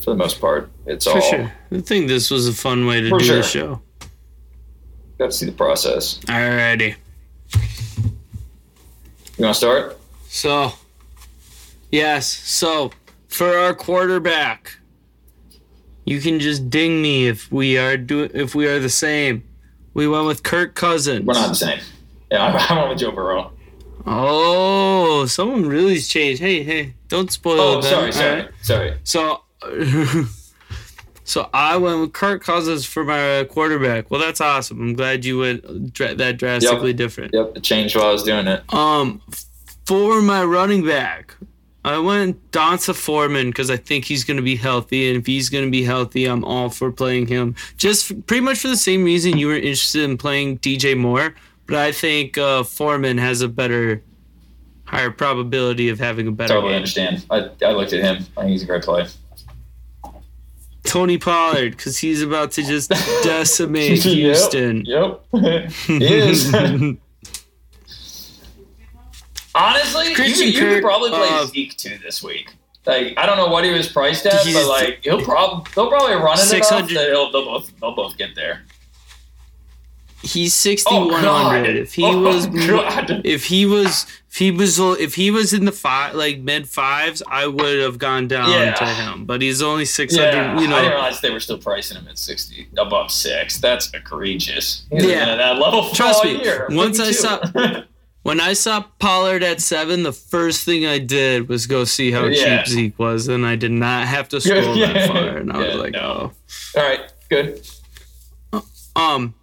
[0.00, 1.52] for the most part, it's For all sure.
[1.70, 3.36] I think this was a fun way to For do sure.
[3.36, 3.80] the show.
[5.18, 6.18] got to see the process.
[6.26, 6.96] Alrighty.
[9.38, 9.98] You want to start?
[10.28, 10.72] So,
[11.92, 12.26] yes.
[12.26, 12.90] So,
[13.28, 14.76] for our quarterback,
[16.04, 19.44] you can just ding me if we are do if we are the same.
[19.94, 21.24] We went with Kirk Cousins.
[21.26, 21.80] We're not the same.
[22.30, 23.52] Yeah, I, I went with Joe Burrow.
[24.06, 26.40] Oh, someone really's changed.
[26.42, 27.82] Hey, hey, don't spoil Oh, them.
[27.90, 28.50] sorry, sorry, alright?
[28.62, 28.94] sorry.
[29.04, 29.42] So,
[31.24, 34.10] so I went with Kirk Cousins for my quarterback.
[34.10, 34.80] Well, that's awesome.
[34.80, 37.32] I'm glad you went dra- that drastically different.
[37.32, 38.62] Yep, it changed while I was doing it.
[38.74, 39.22] Um,
[39.86, 41.36] for my running back,
[41.84, 45.48] I went D'Onta Foreman because I think he's going to be healthy, and if he's
[45.50, 47.56] going to be healthy, I'm all for playing him.
[47.76, 51.34] Just f- pretty much for the same reason you were interested in playing DJ Moore,
[51.66, 54.00] but I think uh, Foreman has a better,
[54.84, 56.76] higher probability of having a better Totally game.
[56.76, 57.26] understand.
[57.30, 58.26] I, I looked at him.
[58.36, 59.06] I think he's a great play.
[60.84, 62.90] Tony Pollard because he's about to just
[63.22, 64.84] decimate Houston.
[64.84, 65.24] Yep.
[65.32, 65.70] yep.
[65.86, 66.52] he is.
[69.54, 72.54] Honestly, you, you could probably play uh, Zeke too this week.
[72.86, 76.14] Like I don't know what he was priced at, but like he'll probably they'll probably
[76.14, 78.62] run it enough 600 that he'll, they'll both they'll both get there.
[80.24, 81.66] He's Oh sixty-one God!
[81.66, 83.22] If he oh, was, God.
[83.24, 87.24] if he was, if he was, if he was in the five, like mid fives,
[87.26, 88.72] I would have gone down Yeah.
[88.74, 89.24] to him.
[89.24, 90.30] But he's only six hundred.
[90.34, 90.60] yeah, hundred.
[90.60, 93.58] You I didn't know, realize they were still pricing him at sixty above six.
[93.58, 94.86] That's egregious.
[94.92, 95.34] He's Yeah.
[95.34, 96.68] that level Trust me, year.
[96.70, 97.12] once I 52.
[97.20, 97.82] saw-
[98.22, 102.26] when I saw Pollard at seven, the first thing I did was go see how
[102.26, 102.62] Yeah.
[102.62, 104.92] cheap Zeke was, and I did not have to scroll Yeah.
[104.92, 105.36] that far.
[105.38, 106.32] And I was like, no.
[106.76, 107.60] all right, good.
[108.52, 108.64] oh.
[108.96, 109.34] Um,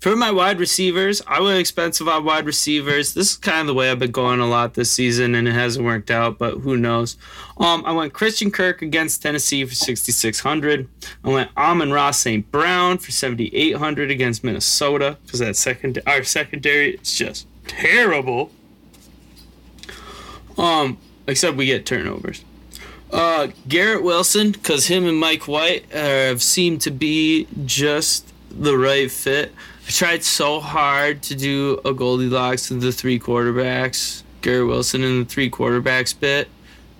[0.00, 3.12] for my wide receivers, I went expensive on wide receivers.
[3.12, 5.52] This is kind of the way I've been going a lot this season, and it
[5.52, 7.18] hasn't worked out, but who knows?
[7.58, 10.88] Um, I went Christian Kirk against Tennessee for 6,600.
[11.22, 12.50] I went Amon-Ra St.
[12.50, 18.50] Brown for 7,800 against Minnesota because that second our secondary is just terrible.
[20.58, 22.44] Um, except we get turnovers.
[23.12, 28.76] Uh, Garrett Wilson, because him and Mike White uh, have seemed to be just the
[28.76, 29.52] right fit.
[29.86, 35.26] I tried so hard to do a Goldilocks of the three quarterbacks, Garrett Wilson and
[35.26, 36.48] the three quarterbacks bit,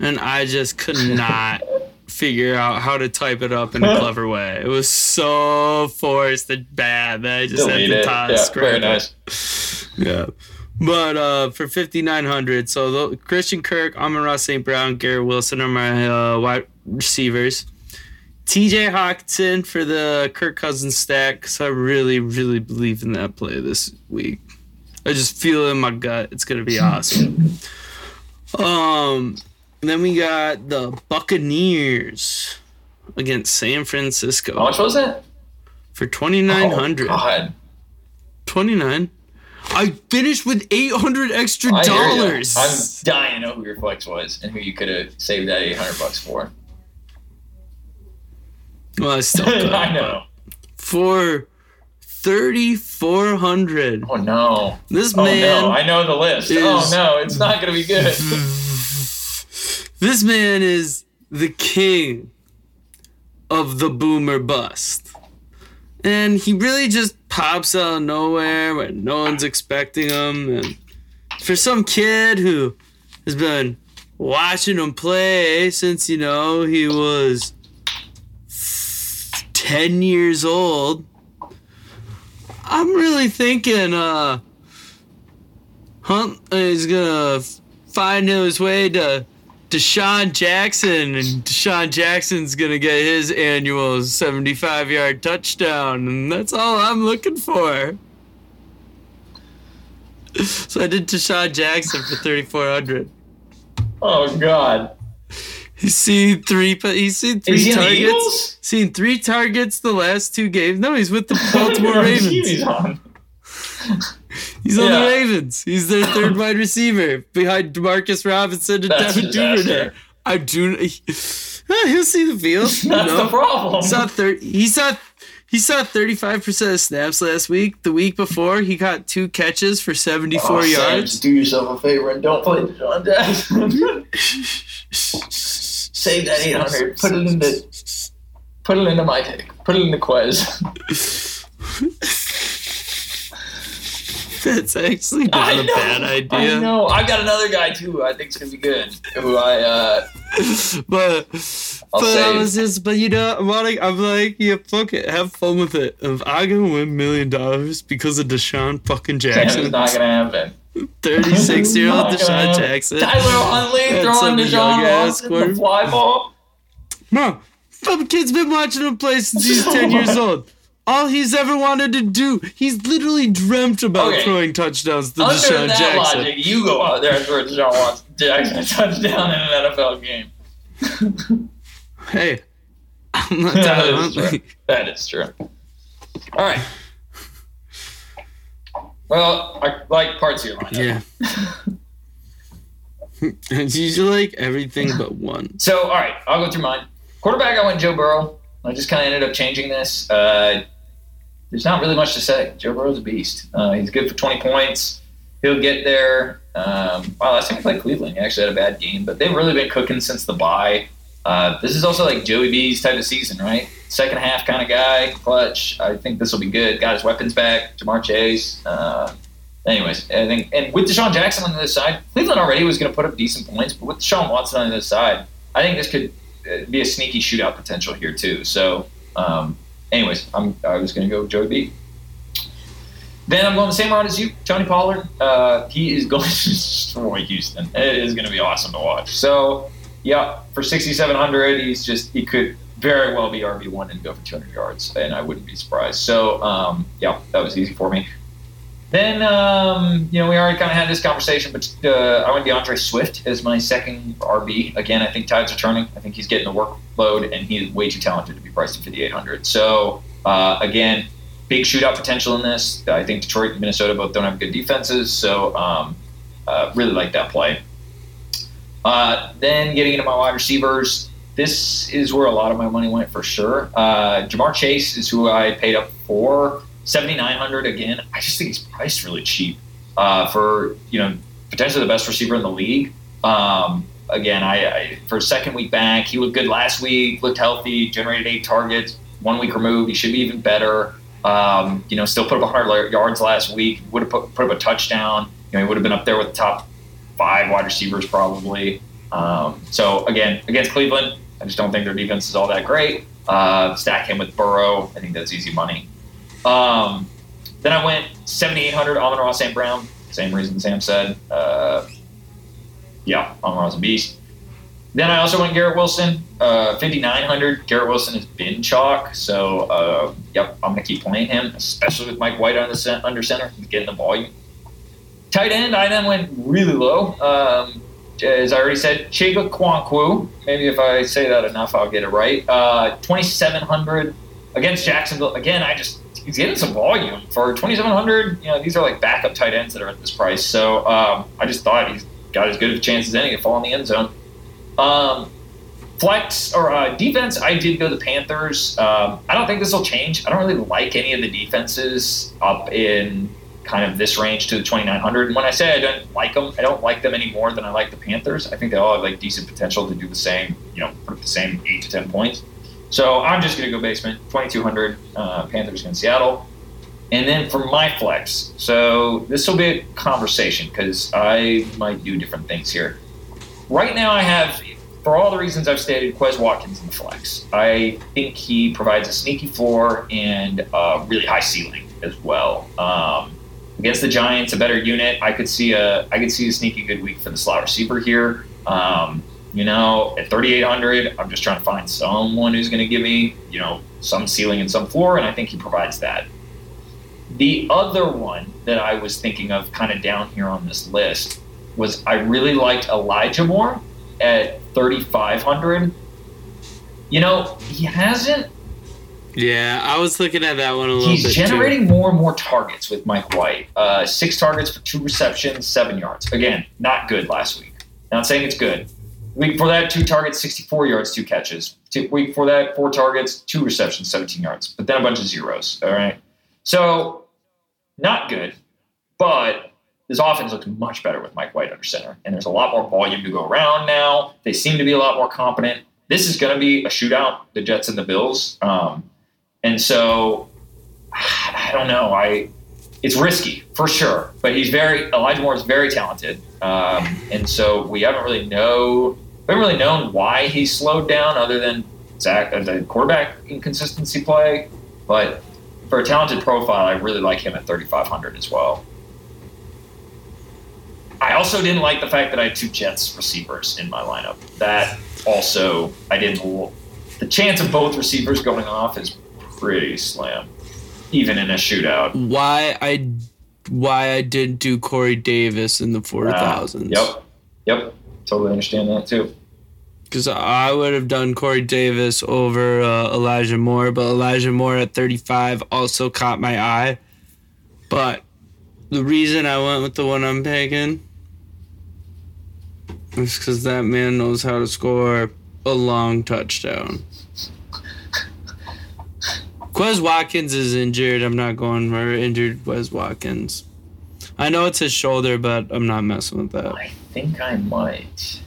[0.00, 1.62] and I just could not
[2.08, 4.60] figure out how to type it up in a clever way.
[4.64, 8.02] It was so forced and bad that I just Delete had it.
[8.02, 8.80] to toss Yeah, very it.
[8.80, 9.88] nice.
[9.96, 10.26] Yeah.
[10.80, 14.64] But uh, for 5,900, so the, Christian Kirk, Amon-Ra St.
[14.64, 17.66] Brown, Garrett Wilson are my uh, wide receivers.
[18.46, 23.60] TJ Hockenson for the Kirk Cousins stack because I really, really believe in that play
[23.60, 24.40] this week.
[25.06, 26.30] I just feel it in my gut.
[26.32, 27.58] It's going to be awesome.
[28.58, 29.36] um,
[29.82, 32.58] then we got the Buccaneers
[33.16, 35.22] against San Francisco How much was it?
[35.92, 37.04] for 2,900.
[37.04, 37.52] Oh, God.
[38.46, 39.10] 29.
[39.72, 42.56] I finished with 800 extra I dollars.
[42.56, 45.62] I'm dying to know who your flex was and who you could have saved that
[45.62, 46.50] 800 bucks for.
[48.98, 50.24] Well, I still could, I know.
[50.76, 51.46] For
[52.00, 54.78] 3400 Oh no.
[54.88, 55.70] This Oh man no.
[55.70, 56.50] I know the list.
[56.52, 58.14] Oh, is- Oh no, it's not gonna be good.
[60.00, 62.30] This man is the king
[63.50, 65.09] of the boomer bust.
[66.04, 70.56] And he really just pops out of nowhere when no one's expecting him.
[70.56, 70.78] And
[71.40, 72.76] for some kid who
[73.26, 73.76] has been
[74.18, 77.52] watching him play since, you know, he was
[79.52, 81.04] 10 years old,
[82.64, 84.40] I'm really thinking uh,
[86.02, 87.44] Hunt is to
[87.88, 89.26] find his way to
[89.70, 96.78] DeSean Jackson, and DeSean Jackson's gonna get his annual 75 yard touchdown, and that's all
[96.78, 97.96] I'm looking for.
[100.44, 103.08] So I did DeSean Jackson for 3,400.
[104.02, 104.92] Oh God.
[105.74, 106.78] He's seen three.
[106.82, 108.58] He's seen three he targets.
[108.60, 110.78] Seen three targets the last two games.
[110.78, 112.64] No, he's with the Baltimore Ravens.
[114.62, 114.92] He's on?
[114.92, 115.62] On the Ravens.
[115.64, 119.90] He's their third wide receiver behind Demarcus Robinson and That's Devin Duvernay.
[120.26, 120.76] I do.
[120.76, 122.68] He'll see the field.
[122.68, 123.82] That's the problem.
[123.82, 124.96] He saw thir- he saw
[125.46, 127.82] he saw 35% of snaps last week.
[127.82, 131.10] The week before, he got two catches for 74 Oh, Sam, yards.
[131.12, 134.06] just do yourself a favor and don't play DeSean Jackson.
[134.92, 136.96] Save that eight hundred.
[136.98, 137.64] Put it into
[138.62, 139.50] put it into my pick.
[139.64, 141.46] Put it into Quez.
[144.44, 145.74] That's actually not I a know.
[145.74, 146.60] bad I idea.
[146.60, 146.86] know.
[146.86, 148.02] I've got another guy too.
[148.02, 148.94] I think's gonna be good.
[149.16, 150.06] Who I uh
[150.88, 151.26] But
[151.92, 152.36] I'll but I save.
[152.36, 155.74] was just but you know I'm like I'm like yeah fuck it have fun with
[155.74, 155.96] it.
[156.00, 160.52] If I can win million dollars because of DeSean fucking Jackson, it's not gonna happen.
[161.02, 162.56] 36 year old DeSean.
[162.56, 163.00] Jackson.
[163.00, 166.34] Tyler Huntley throwing Deshaun Watson the fly ball.
[167.10, 170.50] Mom, fucking kid's been watching him play since he's 10 years old.
[170.86, 174.24] All he's ever wanted to do, he's literally dreamt about Okay.
[174.24, 176.18] throwing touchdowns to Under DeSean that Jackson.
[176.20, 181.48] logic, you go out there and throw DeSean Jackson a touchdown in an NFL game.
[182.08, 182.40] Hey,
[183.14, 184.40] I'm not that, is true.
[184.66, 185.24] That is true.
[186.32, 186.60] All right.
[189.08, 191.04] Well, I like parts of your lineup.
[191.22, 191.70] Yeah.
[193.50, 195.58] It's usually like everything but one.
[195.58, 196.86] So, all right, I'll go through mine.
[197.20, 198.39] Quarterback, I went Joe Burrow.
[198.64, 200.08] I just kind of ended up changing this.
[200.10, 200.64] Uh,
[201.50, 202.54] there's not really much to say.
[202.58, 203.48] Joe Burrow's a beast.
[203.54, 205.00] Uh, he's good for 20 points.
[205.42, 206.40] He'll get there.
[206.54, 209.34] Um, wow, last time he played Cleveland, he actually had a bad game, but they've
[209.34, 210.88] really been cooking since the bye.
[211.24, 213.68] Uh, this is also like Joey B's type of season, right?
[213.88, 215.78] Second half kind of guy, clutch.
[215.80, 216.80] I think this will be good.
[216.80, 217.76] Got his weapons back.
[217.76, 218.64] Ja'Marr Chase.
[218.64, 219.14] Uh,
[219.66, 222.90] anyways, I think, and with Deshaun Jackson on the other side, Cleveland already was going
[222.90, 225.76] to put up decent points, but with Deshaun Watson on the other side, I think
[225.76, 226.12] this could
[226.68, 228.44] be a sneaky shootout potential here too.
[228.44, 228.86] So,
[229.16, 229.56] um,
[229.92, 231.72] anyways, I'm I was going to go Joey B.
[233.28, 235.06] Then I'm going the same route as you, Tony Pollard.
[235.20, 237.68] Uh, he is going to destroy Houston.
[237.74, 239.14] It is going to be awesome to watch.
[239.16, 239.70] So,
[240.02, 244.24] yeah, for 6,700, he's just he could very well be RB one and go for
[244.24, 246.00] 200 yards, and I wouldn't be surprised.
[246.00, 248.08] So, um, yeah, that was easy for me.
[248.90, 252.44] Then, um, you know, we already kind of had this conversation, but uh, I went
[252.44, 254.74] D'Andre Swift as my second RB.
[254.76, 255.84] Again, I think tides are turning.
[255.94, 258.84] I think he's getting the workload, and he's way too talented to be priced at
[258.84, 259.46] 5,800.
[259.46, 261.06] So, uh, again,
[261.48, 262.86] big shootout potential in this.
[262.88, 265.96] I think Detroit and Minnesota both don't have good defenses, so um,
[266.48, 267.60] uh, really like that play.
[268.84, 272.88] Uh, then getting into my wide receivers, this is where a lot of my money
[272.88, 273.70] went for sure.
[273.74, 276.62] Uh, Ja'Marr Chase is who I paid up for.
[276.90, 278.02] 7900 again.
[278.12, 279.58] I just think he's priced really cheap
[279.96, 281.16] uh, for you know
[281.50, 282.92] potentially the best receiver in the league.
[283.22, 287.38] Um, again, I, I for a second week back, he looked good last week, looked
[287.38, 288.96] healthy, generated eight targets.
[289.20, 290.94] One week removed, he should be even better.
[291.24, 293.82] Um, you know, still put up 100 yards last week.
[293.92, 295.30] Would have put, put up a touchdown.
[295.52, 296.66] You know, he would have been up there with the top
[297.18, 298.80] five wide receivers probably.
[299.12, 303.04] Um, so again, against Cleveland, I just don't think their defense is all that great.
[303.28, 304.90] Uh, stack him with Burrow.
[304.96, 305.89] I think that's easy money.
[306.44, 307.08] Um,
[307.62, 309.54] then I went 7,800 Amon-Ra St.
[309.54, 309.86] Brown.
[310.10, 311.16] Same reason Sam said.
[311.30, 311.86] Uh,
[313.04, 314.16] yeah, Amon-Ra's a beast.
[314.94, 317.66] Then I also went Garrett Wilson, uh, 5,900.
[317.66, 322.06] Garrett Wilson has been chalk, so uh, yep, I'm going to keep playing him, especially
[322.10, 324.32] with Mike White on the cent- under center, getting the volume.
[325.30, 327.14] Tight end, I then went really low.
[327.20, 327.80] Um,
[328.20, 330.28] as I already said, Chiga Kwankwu.
[330.44, 332.46] Maybe if I say that enough, I'll get it right.
[332.48, 334.14] Uh, 2,700
[334.56, 335.34] against Jacksonville.
[335.34, 338.42] Again, I just he's getting some volume for 2,700.
[338.42, 340.44] You know, these are like backup tight ends that are at this price.
[340.44, 343.42] So um, I just thought he's got as good of a chance as any to
[343.42, 344.12] fall in the end zone.
[344.78, 345.30] Um,
[345.98, 348.78] flex or uh, defense, I did go the Panthers.
[348.78, 350.26] Um, I don't think this will change.
[350.26, 353.28] I don't really like any of the defenses up in
[353.64, 355.26] kind of this range to the 2900.
[355.28, 357.64] And when I say I don't like them, I don't like them any more than
[357.64, 358.50] I like the Panthers.
[358.52, 361.26] I think they all have like decent potential to do the same, you know, the
[361.26, 362.42] same eight to 10 points.
[362.90, 366.46] So I'm just going to go basement 2200 uh, Panthers against Seattle.
[367.12, 372.16] And then for my flex, so this will be a conversation because I might do
[372.16, 372.98] different things here.
[373.68, 374.62] Right now, I have,
[375.02, 377.46] for all the reasons I've stated, Quez Watkins in the flex.
[377.52, 382.68] I think he provides a sneaky floor and a really high ceiling as well.
[382.78, 383.32] Um,
[383.80, 385.20] against the Giants, a better unit.
[385.22, 387.98] I could see a I could see a sneaky good week for the slot receiver
[387.98, 388.44] here.
[388.66, 389.22] Um,
[389.52, 393.34] you know, at 3,800, I'm just trying to find someone who's going to give me,
[393.50, 396.26] you know, some ceiling and some floor, and I think he provides that.
[397.36, 401.40] The other one that I was thinking of kind of down here on this list
[401.76, 403.80] was I really liked Elijah Moore
[404.20, 405.92] at 3,500.
[407.08, 408.46] You know, he hasn't
[409.34, 412.34] Yeah, I was looking at that one a little He's bit generating more and more
[412.34, 413.68] targets with Mike White.
[413.76, 416.32] Uh, six targets for two receptions, seven yards.
[416.32, 417.74] Again, not good last week.
[418.12, 418.88] Not saying it's good.
[419.40, 421.76] Week before that, two targets, 64 yards, two catches.
[422.10, 424.68] Week before that, four targets, two receptions, 17 yards.
[424.68, 425.80] But then a bunch of zeros.
[425.82, 426.18] All right.
[426.64, 427.24] So,
[427.96, 428.54] not good.
[429.16, 429.72] But
[430.08, 432.18] this offense looks much better with Mike White under center.
[432.26, 434.34] And there's a lot more volume to go around now.
[434.42, 435.84] They seem to be a lot more competent.
[436.08, 438.58] This is going to be a shootout, the Jets and the Bills.
[438.60, 439.08] Um,
[439.62, 440.50] and so
[441.14, 442.12] I don't know.
[442.12, 442.50] I
[443.02, 447.86] it's risky for sure, but he's very Elijah Moore is very talented, um, and so
[447.86, 449.16] we haven't really know
[449.50, 451.82] we haven't really known why he slowed down, other than
[452.20, 454.68] Zach uh, the quarterback inconsistency play.
[455.08, 455.42] But
[455.88, 458.84] for a talented profile, I really like him at 3,500 as well.
[461.20, 464.36] I also didn't like the fact that I had two Jets receivers in my lineup.
[464.58, 464.96] That
[465.26, 466.72] also I didn't.
[467.18, 469.16] The chance of both receivers going off is
[469.58, 470.48] pretty slim,
[471.10, 472.14] even in a shootout.
[472.14, 473.10] Why I
[473.68, 477.24] why I didn't do Corey Davis in the four Uh, yep,
[477.66, 477.94] yep,
[478.26, 479.34] totally understand that too.
[480.10, 484.92] Because I would have done Corey Davis over uh, Elijah Moore, but Elijah Moore at
[484.92, 486.98] 35 also caught my eye.
[487.88, 488.24] But
[488.88, 491.06] the reason I went with the one I'm picking
[493.12, 495.30] is because that man knows how to score
[495.64, 497.04] a long touchdown.
[499.72, 501.22] Quez Watkins is injured.
[501.22, 503.64] I'm not going for injured Quez Watkins.
[504.36, 506.74] I know it's his shoulder, but I'm not messing with that.
[506.74, 508.39] I think I might.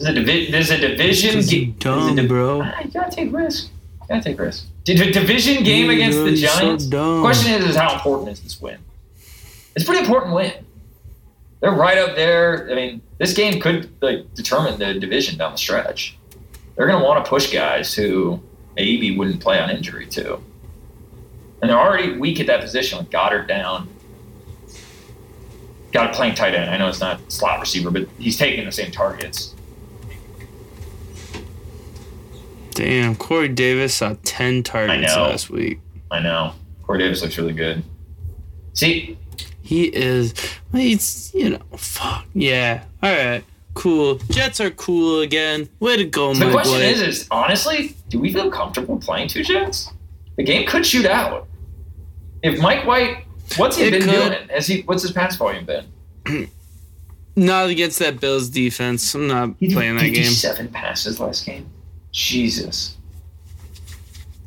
[0.00, 1.40] There's a, divi- there's a division.
[1.42, 2.62] Ga- dumb, div- bro.
[2.64, 3.68] Ah, you gotta take risk.
[4.02, 4.66] You gotta take risk.
[4.84, 6.86] Did a division game against the so Giants?
[6.86, 7.20] dumb.
[7.20, 8.78] Question is, is how important is this win?
[9.76, 10.52] It's a pretty important win.
[11.60, 12.66] They're right up there.
[12.70, 16.16] I mean, this game could like determine the division down the stretch.
[16.76, 18.40] They're gonna want to push guys who
[18.76, 20.42] maybe wouldn't play on injury too,
[21.60, 23.86] and they're already weak at that position with Goedert down.
[25.92, 26.70] Got a playing tight end.
[26.70, 29.54] I know it's not slot receiver, but he's taking the same targets.
[32.80, 35.80] Damn, Corey Davis saw 10 targets last week.
[36.10, 36.54] I know.
[36.82, 37.82] Corey Davis looks really good.
[38.72, 39.18] See,
[39.60, 40.32] He is,
[40.72, 42.24] he's, you know, fuck.
[42.34, 42.84] Yeah.
[43.02, 43.44] All right.
[43.74, 44.14] Cool.
[44.30, 45.68] Jets are cool again.
[45.78, 46.40] Way to go, Mike.
[46.46, 46.84] the question boy.
[46.84, 49.92] is, is honestly, do we feel comfortable playing two Jets?
[50.36, 51.46] The game could shoot out.
[52.42, 53.24] If Mike White,
[53.58, 54.10] what's he It been could.
[54.32, 54.48] doing?
[54.48, 54.80] Has he?
[54.82, 55.86] What's his pass volume been?
[57.36, 59.14] Not against that Bills defense.
[59.14, 60.14] I'm not He playing that game.
[60.14, 61.70] Fifty-seven passes last game.
[62.12, 62.96] Jesus.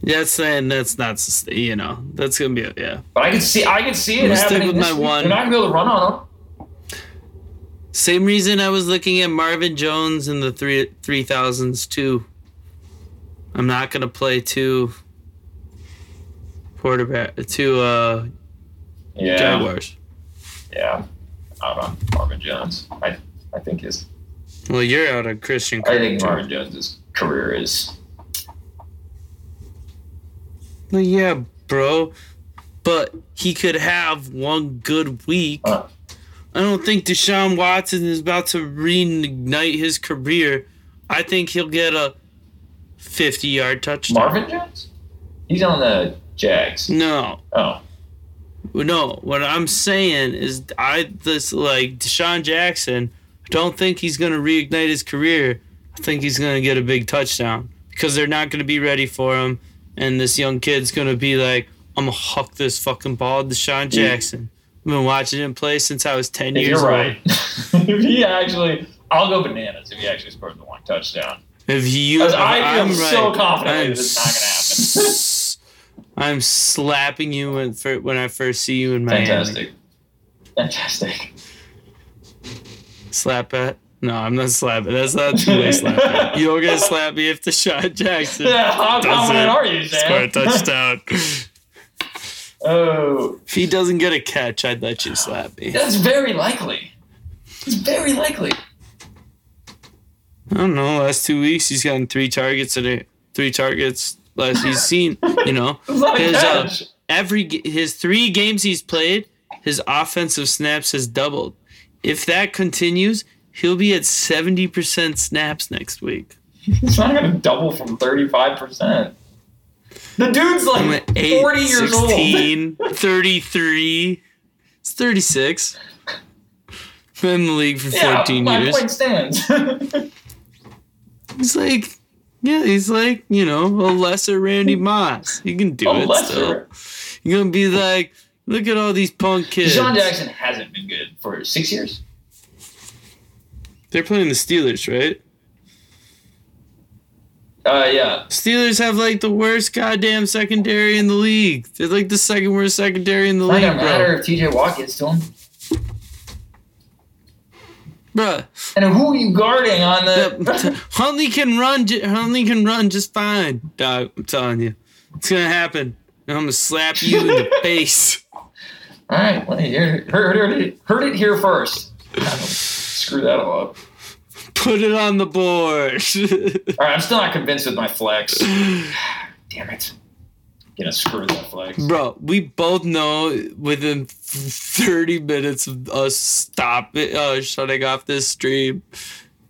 [0.05, 2.99] Yeah, that's saying that's not, you know, that's going to be, yeah.
[3.13, 5.01] But I can see, I can see it We'll stick with my week.
[5.01, 5.19] one.
[5.21, 6.67] They're not gonna be able to run on him.
[7.93, 12.25] Same reason I was looking at Marvin Jones in the three three thousands too.
[13.55, 14.93] I'm not gonna play two
[16.79, 18.25] quarterback two uh
[19.15, 19.95] Yeah, Jaguars.
[20.71, 21.03] yeah.
[21.63, 22.87] Out on Marvin Jones.
[23.01, 23.15] I,
[23.53, 24.05] I think his,
[24.69, 25.81] Well, you're out on Christian.
[25.87, 26.21] I think.
[26.21, 27.97] Marvin Jones's career is.
[30.91, 32.13] Well, yeah, bro,
[32.83, 35.61] but he could have one good week.
[35.63, 35.83] Uh.
[36.55, 40.67] I don't think Deshaun Watson is about to reignite his career.
[41.09, 42.15] I think he'll get a
[42.97, 44.23] 50 yard touchdown.
[44.23, 44.89] Marvin Jones?
[45.47, 46.89] He's on the Jags.
[46.89, 47.39] No.
[47.53, 47.81] Oh,
[48.73, 53.11] No, what I'm saying is I this like DeSean Jackson.
[53.45, 55.59] I don't think he's gonna reignite his career.
[55.97, 59.35] I think he's gonna get a big touchdown because they're not gonna be ready for
[59.37, 59.59] him,
[59.97, 63.89] and this young kid's gonna be like, "I'm gonna huck this fucking ball, to DeSean
[63.89, 64.49] Jackson."
[64.85, 66.99] I've been watching him play since I was ten if years you're old.
[66.99, 67.17] right.
[67.25, 71.41] if he actually, I'll go bananas if he actually scores the one touchdown.
[71.67, 74.33] If you, I I'm so right, confident I'm that it's not
[74.97, 76.33] gonna happen.
[76.35, 79.25] I'm slapping you when fir- when I first see you in Miami.
[79.25, 79.71] Fantastic.
[80.55, 81.33] Fantastic.
[83.11, 83.77] Slap it.
[84.03, 84.91] No, I'm not slapping.
[84.91, 86.35] That's not two way slap.
[86.35, 90.29] You don't get slap me if shot Jackson Yeah, how confident are you, score a
[90.29, 90.43] Sam?
[90.43, 91.01] touchdown.
[92.65, 95.69] oh, if he doesn't get a catch, I'd let you slap me.
[95.69, 96.91] that's very likely.
[97.65, 98.51] It's very likely.
[100.51, 100.99] I don't know.
[100.99, 103.05] Last two weeks, he's gotten three targets a day.
[103.33, 104.17] Three targets.
[104.35, 105.17] Last he's seen.
[105.45, 106.69] You know, It's not a His, uh,
[107.07, 109.29] every his three games he's played,
[109.61, 111.55] his offensive snaps has doubled.
[112.03, 113.23] If that continues,
[113.53, 116.35] he'll be at seventy percent snaps next week.
[116.63, 119.13] He's not going to double from 35%.
[120.17, 124.23] The dude's like 8, 40 years 16, 33.
[124.79, 125.77] It's 36.
[127.21, 127.95] Been in the league for old.
[127.95, 128.77] Yeah, 14 my years.
[128.77, 129.45] point stands.
[131.37, 131.97] He's like,
[132.41, 135.39] yeah, he's like, you know, a lesser Randy Moss.
[135.39, 136.49] He can do oh, it still.
[136.49, 137.19] Lester.
[137.23, 138.13] You're going to be like,
[138.45, 139.77] look at all these punk kids.
[139.77, 142.01] DeSean Jackson hasn't been good for six years.
[143.93, 145.21] They're playing the Steelers, right?
[147.63, 148.25] Uh, yeah.
[148.29, 151.67] Steelers have like the worst goddamn secondary in the league.
[151.77, 154.77] They're like the second worst secondary in the It's league, gonna matter if TJ Watt
[154.77, 155.21] gets to him.
[158.15, 160.81] Bruh, And who are you guarding on the- the?
[160.91, 161.87] Huntley can run.
[161.87, 164.11] Huntley can run just fine, dog.
[164.17, 164.75] I'm telling you,
[165.15, 165.95] it's gonna happen.
[166.27, 168.23] I'm gonna slap you in the face.
[168.33, 168.49] All
[169.09, 171.91] right, well, you heard, heard, heard it, heard it here first.
[173.03, 173.77] Screw that all up.
[174.55, 176.01] Put it on the board.
[176.79, 178.37] All right, I'm still not convinced with my flex.
[179.49, 179.93] Damn it.
[180.77, 181.85] Gonna screw that flex.
[181.85, 188.27] Bro, we both know within 30 minutes of us stop it, uh, shutting off this
[188.27, 188.81] stream,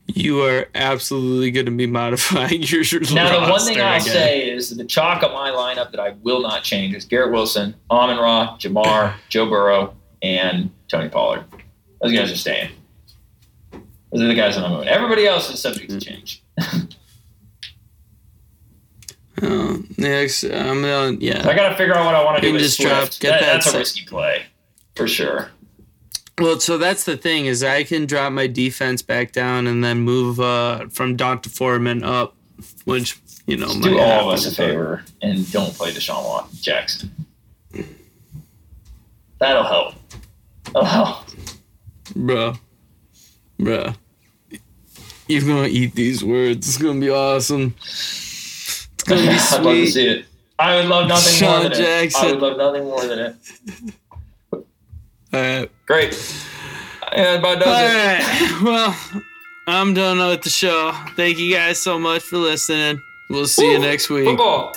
[0.07, 2.83] you are absolutely going to be modifying your
[3.13, 4.13] Now, the one thing I'll again.
[4.13, 7.75] say is the chalk of my lineup that I will not change is Garrett Wilson,
[7.89, 11.45] Amon Ra, Ja'Marr, Joe Burrow, and Tony Pollard.
[12.01, 12.71] Those guys are staying.
[14.13, 14.87] Those are the guys that I'm moving.
[14.89, 16.43] Everybody else is subject to change.
[19.41, 22.57] Oh, next, I'm gonna, So I got to figure out what I want to do
[22.59, 24.43] just drop- get That- that that's a risky play,
[24.95, 25.49] for sure.
[26.39, 29.99] Well, so that's the thing is I can drop my defense back down and then
[30.01, 32.35] move uh, from D'Onta Foreman up,
[32.85, 37.11] which you know Just do all of us a favor and don't play DeSean Jackson.
[39.39, 39.95] That'll help.
[40.65, 41.25] That'll help.
[42.15, 42.53] bro,
[43.59, 43.93] bro.
[45.33, 46.67] You're gonna eat these words.
[46.67, 47.75] It's gonna be awesome.
[47.81, 49.87] It's gonna be I'd love to sweet.
[49.87, 50.25] see it.
[50.59, 51.71] I would love nothing more DeSean than
[52.05, 52.15] it.
[52.15, 53.35] I would love nothing more than it.
[54.53, 54.61] All
[55.41, 55.71] right.
[55.87, 56.45] Great.
[57.11, 57.93] Yeah, about does All it.
[57.93, 58.61] right.
[58.63, 59.21] Well,
[59.67, 60.91] I'm done with the show.
[61.15, 63.01] Thank you guys so much for listening.
[63.29, 64.25] We'll see you next week.
[64.25, 64.73] Football.